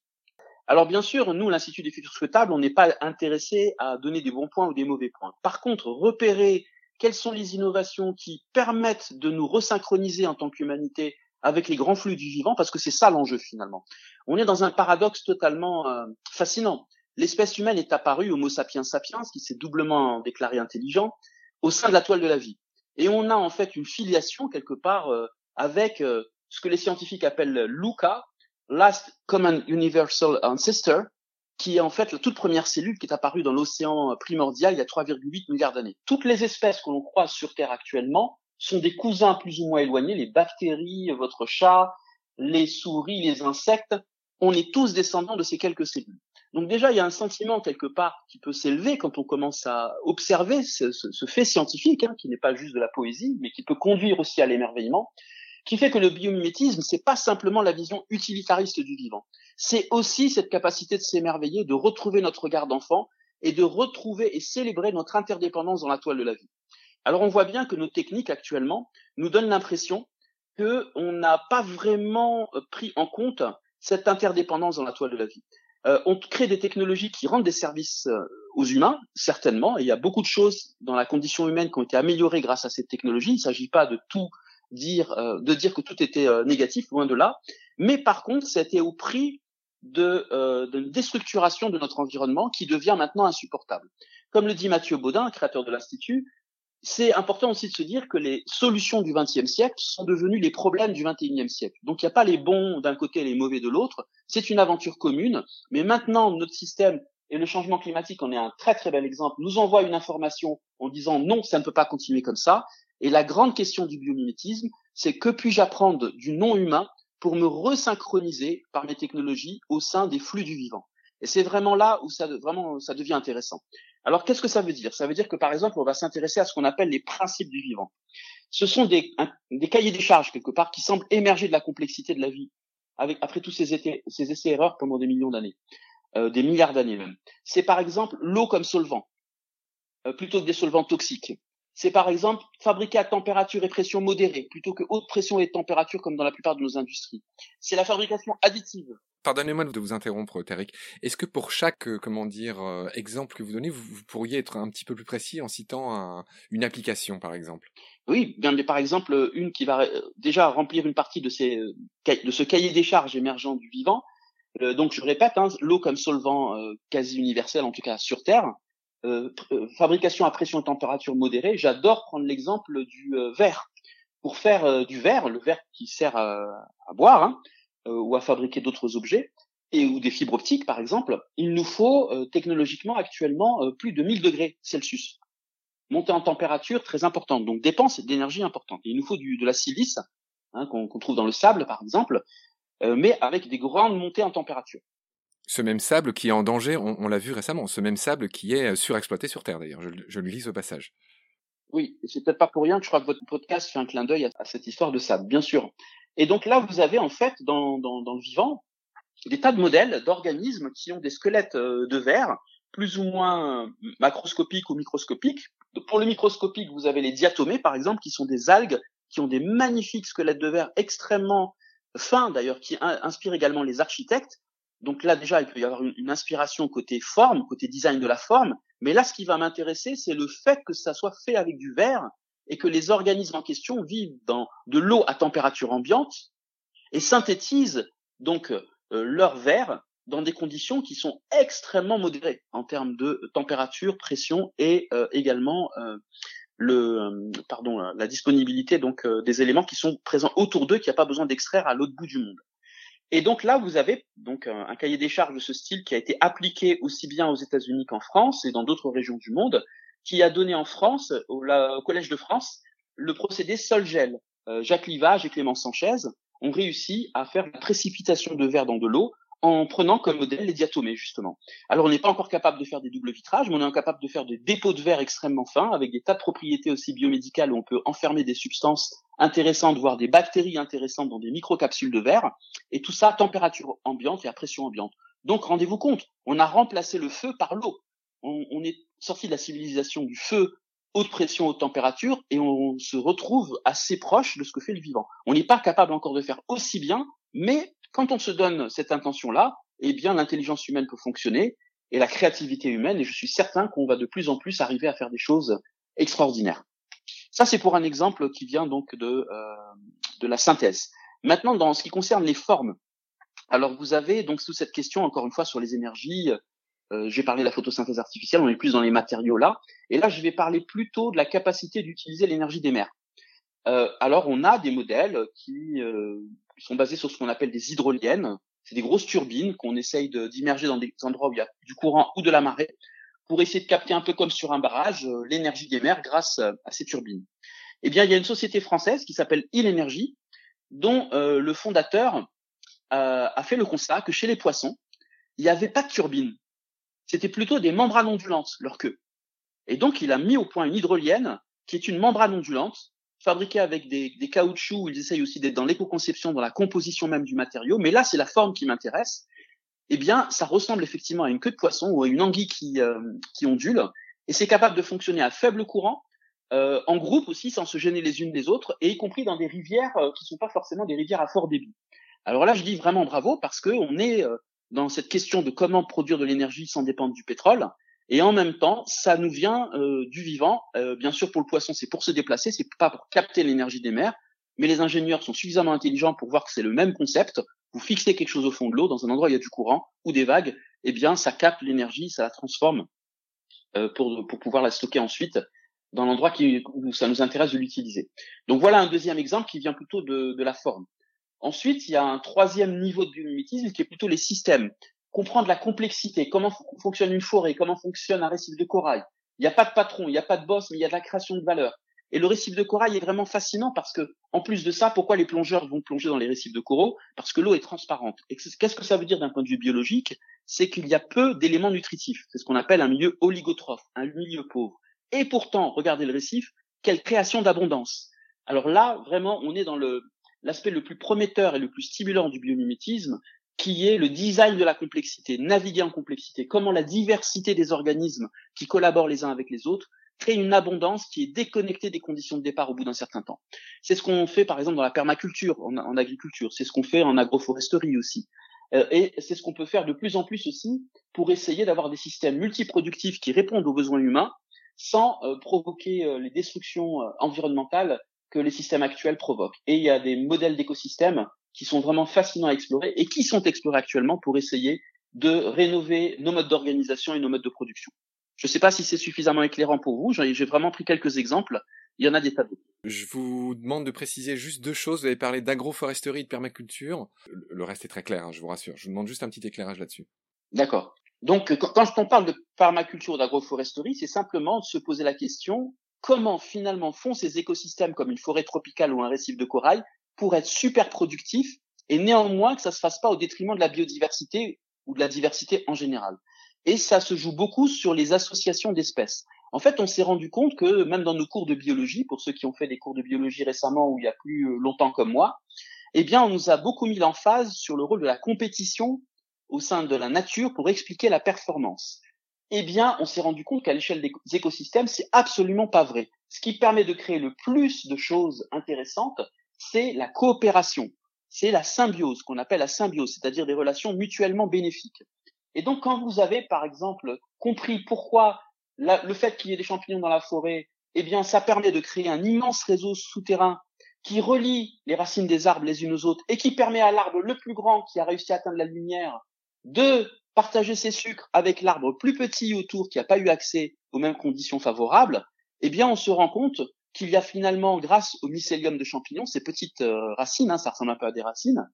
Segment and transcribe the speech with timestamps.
[0.68, 4.32] Alors bien sûr, nous, l'Institut des futurs souhaitables, on n'est pas intéressé à donner des
[4.32, 5.32] bons points ou des mauvais points.
[5.42, 6.66] Par contre, repérer
[7.00, 11.96] quelles sont les innovations qui permettent de nous resynchroniser en tant qu'humanité avec les grands
[11.96, 13.86] flux du vivant, parce que c'est ça l'enjeu finalement.
[14.27, 16.88] On est dans un paradoxe totalement euh, fascinant.
[17.17, 21.13] l'espèce humaine est apparue, Homo sapiens sapiens, qui s'est doublement déclaré intelligent,
[21.62, 22.58] au sein de la toile de la vie.
[22.98, 26.77] Et on a en fait une filiation quelque part euh, avec euh, ce que les
[26.77, 28.24] scientifiques appellent LUCA,
[28.69, 31.03] Last Common Universal Ancestor,
[31.58, 34.77] qui est en fait la toute première cellule qui est apparue dans l'océan primordial il
[34.77, 35.98] y a 3,8 milliards d'années.
[36.05, 39.80] Toutes les espèces que l'on croise sur Terre actuellement sont des cousins plus ou moins
[39.80, 41.94] éloignés, les bactéries, votre chat,
[42.38, 43.96] les souris, les insectes,
[44.42, 46.20] on est tous descendants de ces quelques cellules.
[46.54, 49.68] Donc déjà, il y a un sentiment quelque part qui peut s'élever quand on commence
[49.68, 50.92] à observer ce,
[51.28, 54.42] fait scientifique, hein, qui n'est pas juste de la poésie, mais qui peut conduire aussi
[54.42, 55.12] à l'émerveillement,
[55.66, 59.25] qui fait que le biomimétisme, c'est pas simplement la vision utilitariste du vivant,
[59.58, 63.10] c'est aussi cette capacité de s'émerveiller, de retrouver notre regard d'enfant
[63.42, 66.50] et de retrouver et célébrer notre interdépendance dans la toile de la vie.
[67.10, 70.08] Alors on voit bien que nos techniques actuellement nous donnent l'impression
[70.60, 73.42] qu'on n'a pas vraiment pris en compte
[73.80, 75.44] cette interdépendance dans la toile de la vie.
[75.88, 78.20] Euh, on crée des technologies qui rendent des services euh,
[78.54, 81.84] aux humains, certainement, il y a beaucoup de choses dans la condition humaine qui ont
[81.84, 83.32] été améliorées grâce à cette technologie.
[83.32, 84.30] Il ne s'agit pas de tout
[84.70, 87.39] dire, euh, de dire que tout était négatif, loin de là.
[87.80, 89.42] Mais par contre, c'était au prix
[89.82, 93.89] de, d'une déstructuration de notre environnement qui devient maintenant insupportable.
[94.30, 96.28] Comme le dit Mathieu Baudin, créateur de l'Institut,
[96.81, 100.51] c'est important aussi de se dire que les solutions du XXe siècle sont devenues les
[100.51, 101.77] problèmes du XXIe siècle.
[101.83, 104.07] Donc il n'y a pas les bons d'un côté et les mauvais de l'autre.
[104.27, 105.43] C'est une aventure commune.
[105.71, 109.36] Mais maintenant, notre système et le changement climatique en est un très très bel exemple.
[109.39, 112.65] Nous envoie une information en disant non, ça ne peut pas continuer comme ça.
[113.01, 116.88] Et la grande question du biomimétisme, c'est que puis-je apprendre du non humain
[117.19, 120.86] pour me resynchroniser par mes technologies au sein des flux du vivant?
[121.21, 122.29] Et c'est vraiment là où ça,
[122.79, 123.62] ça devient intéressant.
[124.06, 124.94] Alors, qu'est-ce que ça veut dire?
[124.94, 127.50] Ça veut dire que, par exemple, on va s'intéresser à ce qu'on appelle les principes
[127.50, 127.91] du vivant.
[128.50, 129.13] Ce sont des,
[129.70, 132.50] cahiers des charges, quelque part, qui semblent émerger de la complexité de la vie,
[132.98, 135.55] après tous ces, ces essais-erreurs pendant des millions d'années,
[136.18, 137.16] euh, des milliards d'années même.
[137.44, 139.07] C'est, par exemple, l'eau comme solvant,
[140.07, 141.40] euh, plutôt que des solvants toxiques.
[141.75, 146.01] C'est, par exemple, fabriquer à température et pression modérée, plutôt que haute pression et température,
[146.01, 147.24] comme dans la plupart de nos industries.
[147.59, 148.90] C'est la fabrication additive,
[149.24, 150.72] Pardonnez-moi de vous interrompre, Tariq.
[151.01, 154.55] Est-ce que pour chaque, euh, comment dire, euh, exemple que vous donnez, vous, pourriez être
[154.55, 157.70] un petit peu plus précis en citant une application, par exemple?
[158.08, 161.58] Oui, bien, mais par exemple, une qui va euh, déjà remplir une partie de, ces,
[161.58, 164.03] de ce cahier des charges émergent du vivant.
[164.62, 166.55] donc, je répète, hein, l'eau comme solvant
[166.90, 168.53] quasi universel, en tout cas sur Terre.
[169.77, 171.58] fabrication à pression et température modérée.
[171.58, 173.70] J'adore prendre l'exemple du verre.
[174.22, 176.48] Pour faire du verre, le verre qui sert à,
[176.94, 177.42] boire, hein,
[177.85, 179.31] ou à fabriquer d'autres objets,
[179.72, 183.94] et ou des fibres optiques par exemple, il nous faut euh, technologiquement actuellement euh, plus
[183.94, 185.20] de 1000 degrés Celsius.
[185.89, 188.81] Montée en température très importante, donc dépense d'énergie importante.
[188.83, 190.00] il nous faut du, de la silice,
[190.53, 192.24] hein, qu'on trouve dans le sable par exemple,
[192.81, 194.79] mais avec des grandes montées en température.
[195.48, 198.53] Ce même sable qui est en danger, on, l'a vu récemment, ce même sable qui
[198.53, 200.94] est surexploité sur Terre d'ailleurs, je, je, le lis au passage.
[201.72, 204.03] Oui, c'est peut-être pas pour rien que je crois que votre podcast fait un clin
[204.03, 205.72] d'œil à, cette histoire de sable, bien sûr.
[206.20, 208.64] Et donc là, vous avez en fait dans, le vivant
[209.25, 212.36] des tas de modèles d'organismes qui ont des squelettes euh, de verre,
[212.72, 215.46] plus ou moins euh, macroscopiques ou microscopiques.
[215.88, 218.79] Pour le microscopique, vous avez les diatomées, par exemple, qui sont des algues
[219.10, 221.55] qui ont des magnifiques squelettes de verre extrêmement
[221.98, 224.42] fins, d'ailleurs, qui inspirent également les architectes.
[224.82, 228.18] Donc là, déjà, il peut y avoir une, inspiration côté forme, côté design de la
[228.18, 228.55] forme.
[228.82, 231.74] Mais là, ce qui va m'intéresser, c'est le fait que ça soit fait avec du
[231.74, 232.08] verre
[232.50, 236.31] et que les organismes en question vivent dans de l'eau à température ambiante
[236.92, 242.96] et synthétisent donc euh, leur verre dans des conditions qui sont extrêmement modérées en termes
[242.96, 245.98] de température, pression et euh, également euh,
[246.57, 251.01] le pardon la disponibilité donc des éléments qui sont présents autour d'eux qu'il n'y a
[251.01, 252.35] pas besoin d'extraire à l'autre bout du monde.
[253.12, 255.98] Et donc là, vous avez donc un, cahier des charges de ce style qui a
[255.98, 259.64] été appliqué aussi bien aux États-Unis qu'en France et dans d'autres régions du monde,
[260.03, 261.44] qui a donné en France, au,
[261.85, 262.62] Collège de France,
[262.96, 264.20] le procédé Solgel.
[264.48, 266.07] Euh, Jacques Livage et Clément Sanchez
[266.42, 270.46] ont réussi à faire la précipitation de verre dans de l'eau en prenant comme modèle
[270.46, 271.38] les diatomées, justement.
[271.70, 274.01] Alors, on n'est pas encore capable de faire des doubles vitrages, mais on est capable
[274.01, 277.53] de faire des dépôts de verre extrêmement fins, avec des tas de propriétés aussi biomédicales
[277.53, 282.00] où on peut enfermer des substances intéressantes, voire des bactéries intéressantes dans des microcapsules de
[282.00, 282.31] verre,
[282.72, 284.92] et tout ça à température ambiante et à pression ambiante.
[285.24, 287.79] Donc, rendez-vous compte, on a remplacé le feu par l'eau.
[288.24, 290.57] On, on, est sorti de la civilisation du feu,
[290.94, 294.81] haute pression, haute température, et on se retrouve assez proche de ce que fait le
[294.81, 295.07] vivant.
[295.25, 298.92] On n'est pas capable encore de faire aussi bien, mais quand on se donne cette
[298.92, 301.55] intention-là, eh bien, l'intelligence humaine peut fonctionner
[301.92, 304.88] et la créativité humaine, et je suis certain qu'on va de plus en plus arriver
[304.88, 305.59] à faire des choses
[305.98, 306.64] extraordinaires.
[307.31, 309.55] Ça, c'est pour un exemple qui vient donc de, euh,
[310.20, 310.90] de la synthèse.
[311.24, 312.75] Maintenant, dans ce qui concerne les formes,
[313.50, 316.31] alors vous avez donc sous cette question, encore une fois, sur les énergies,
[317.08, 319.60] J'ai parlé de la photosynthèse artificielle, on est plus dans les matériaux là.
[319.90, 322.90] Et là, je vais parler plutôt de la capacité d'utiliser l'énergie des mers.
[323.68, 326.18] Euh, alors, on a des modèles qui euh,
[326.58, 328.38] sont basés sur ce qu'on appelle des hydroliennes.
[328.64, 331.75] C'est des grosses turbines qu'on essaye d'immerger dans des endroits où il y a du
[331.75, 332.75] courant ou de la marée
[333.30, 336.40] pour essayer de capter un peu comme sur un barrage euh, l'énergie des mers grâce
[336.40, 337.24] euh, à ces turbines.
[337.84, 340.18] Eh bien, il y a une société française qui s'appelle Il Energy,
[340.72, 342.28] dont euh, le fondateur
[342.92, 344.75] a fait le constat que chez les poissons,
[345.38, 346.36] il n'y avait pas de turbine.
[347.09, 349.00] C'était plutôt des membranes ondulantes, leur queue.
[349.67, 353.59] Et donc, il a mis au point une hydrolienne qui est une membrane ondulante fabriquée
[353.59, 354.89] avec des, des caoutchoucs.
[354.91, 357.77] Ils essayent aussi d'être dans l'éco-conception, dans la composition même du matériau.
[357.77, 359.27] Mais là, c'est la forme qui m'intéresse
[359.89, 362.79] eh bien, ça ressemble effectivement à une queue de poisson ou à une anguille qui,
[362.79, 363.00] euh,
[363.43, 363.83] ondule,
[364.27, 366.03] et c'est capable de fonctionner à faible courant,
[366.53, 369.37] euh, en groupe aussi, sans se gêner les unes les autres, et y compris dans
[369.37, 371.74] des rivières euh, qui ne sont pas forcément des rivières à fort débit.
[372.25, 374.24] Alors là, je dis vraiment bravo parce que on est
[374.72, 377.68] dans cette question de comment produire de l'énergie sans dépendre du pétrole,
[378.10, 379.70] et en même temps, ça nous vient
[380.08, 380.64] du vivant.
[380.98, 383.92] bien sûr, pour le poisson, c'est pour se déplacer, c'est pas pour capter l'énergie des
[383.92, 384.14] mers,
[384.58, 387.40] mais les ingénieurs sont suffisamment intelligents pour voir que c'est le même concept
[387.74, 389.40] vous fixez quelque chose au fond de l'eau, dans un endroit où il y a
[389.40, 392.86] du courant ou des vagues, eh bien, ça capte l'énergie, ça la transforme
[393.77, 395.40] euh, pour, pour pouvoir la stocker ensuite
[395.92, 396.34] dans l'endroit
[396.74, 398.10] où ça nous intéresse de l'utiliser.
[398.48, 400.86] Donc voilà un deuxième exemple qui vient plutôt de, de la forme.
[401.42, 404.72] Ensuite, il y a un troisième niveau de biomimétisme qui est plutôt les systèmes.
[405.12, 409.04] Comprendre la complexité, comment fonctionne une forêt, comment fonctionne un récif de corail.
[409.40, 410.86] Il n'y a pas de patron, il n'y a pas de boss, mais il y
[410.86, 411.74] a de la création de valeur.
[412.12, 415.16] Et le récif de corail est vraiment fascinant parce que, en plus de ça, pourquoi
[415.16, 416.98] les plongeurs vont plonger dans les récifs de coraux?
[417.16, 418.18] Parce que l'eau est transparente.
[418.30, 420.20] Et qu'est-ce que ça veut dire d'un point de vue biologique?
[420.46, 422.25] C'est qu'il y a peu d'éléments nutritifs.
[422.30, 424.80] C'est ce qu'on appelle un milieu oligotrophe, un milieu pauvre.
[425.12, 426.50] Et pourtant, regardez le récif,
[426.82, 428.10] quelle création d'abondance.
[428.46, 430.02] Alors là, vraiment, on est dans le
[430.44, 433.20] l'aspect le plus prometteur et le plus stimulant du biomimétisme,
[433.58, 438.30] qui est le design de la complexité, naviguer en complexité, comment la diversité des organismes
[438.56, 442.38] qui collaborent les uns avec les autres créer une abondance qui est déconnectée des conditions
[442.38, 443.40] de départ au bout d'un certain temps.
[443.82, 447.02] C'est ce qu'on fait par exemple dans la permaculture, en, agriculture, c'est ce qu'on fait
[447.02, 448.28] en agroforesterie aussi.
[448.75, 451.90] Euh, et c'est ce qu'on peut faire de plus en plus aussi pour essayer d'avoir
[451.90, 454.32] des systèmes multiproductifs qui répondent aux besoins humains
[454.75, 458.00] sans euh, provoquer euh, les destructions environnementales
[458.31, 459.57] que les systèmes actuels provoquent.
[459.68, 463.24] Et il y a des modèles d'écosystèmes qui sont vraiment fascinants à explorer et qui
[463.24, 464.81] sont explorés actuellement pour essayer
[465.13, 467.92] de rénover nos modes d'organisation et nos modes de production.
[468.35, 470.13] Je ne sais pas si c'est suffisamment éclairant pour vous.
[470.13, 471.59] J'ai vraiment pris quelques exemples.
[471.98, 472.61] Il y en a des tas d'autres.
[472.85, 475.01] Je vous demande de préciser juste deux choses.
[475.01, 477.09] Vous avez parlé d'agroforesterie et de permaculture.
[477.50, 478.74] Le reste est très clair, hein, je vous rassure.
[478.77, 480.07] Je vous demande juste un petit éclairage là-dessus.
[480.53, 480.96] D'accord.
[481.22, 485.75] Donc, quand on parle de permaculture ou d'agroforesterie, c'est simplement de se poser la question
[486.01, 489.83] comment finalement font ces écosystèmes comme une forêt tropicale ou un récif de corail
[490.16, 491.57] pour être super productifs
[491.90, 495.07] et néanmoins que ça se fasse pas au détriment de la biodiversité ou de la
[495.07, 496.18] diversité en général
[496.66, 499.25] et ça se joue beaucoup sur les associations d'espèces.
[499.51, 502.33] En fait, on s'est rendu compte que même dans nos cours de biologie, pour ceux
[502.33, 504.92] qui ont fait des cours de biologie récemment ou il y a plus euh, longtemps
[504.92, 505.40] comme moi,
[505.96, 509.01] eh bien, on nous a beaucoup mis l'emphase sur le rôle de la compétition
[509.48, 512.01] au sein de la nature pour expliquer la performance.
[512.51, 516.09] Eh bien, on s'est rendu compte qu'à l'échelle des écosystèmes, c'est absolument pas vrai.
[516.29, 519.22] Ce qui permet de créer le plus de choses intéressantes,
[519.57, 520.90] c'est la coopération,
[521.29, 525.03] c'est la symbiose qu'on appelle la symbiose, c'est-à-dire des relations mutuellement bénéfiques.
[525.53, 528.40] Et donc, quand vous avez, par exemple, compris pourquoi
[528.77, 531.79] le fait qu'il y ait des champignons dans la forêt, eh bien, ça permet de
[531.79, 533.59] créer un immense réseau souterrain
[534.03, 537.20] qui relie les racines des arbres les unes aux autres et qui permet à l'arbre
[537.20, 539.20] le plus grand qui a réussi à atteindre la lumière
[539.66, 540.09] de
[540.40, 544.16] partager ses sucres avec l'arbre plus petit autour qui n'a pas eu accès aux mêmes
[544.16, 545.25] conditions favorables,
[545.60, 546.62] eh bien, on se rend compte
[546.94, 550.70] qu'il y a finalement, grâce au mycélium de champignons, ces petites euh, racines, hein, ça
[550.70, 551.68] ressemble un peu à des racines,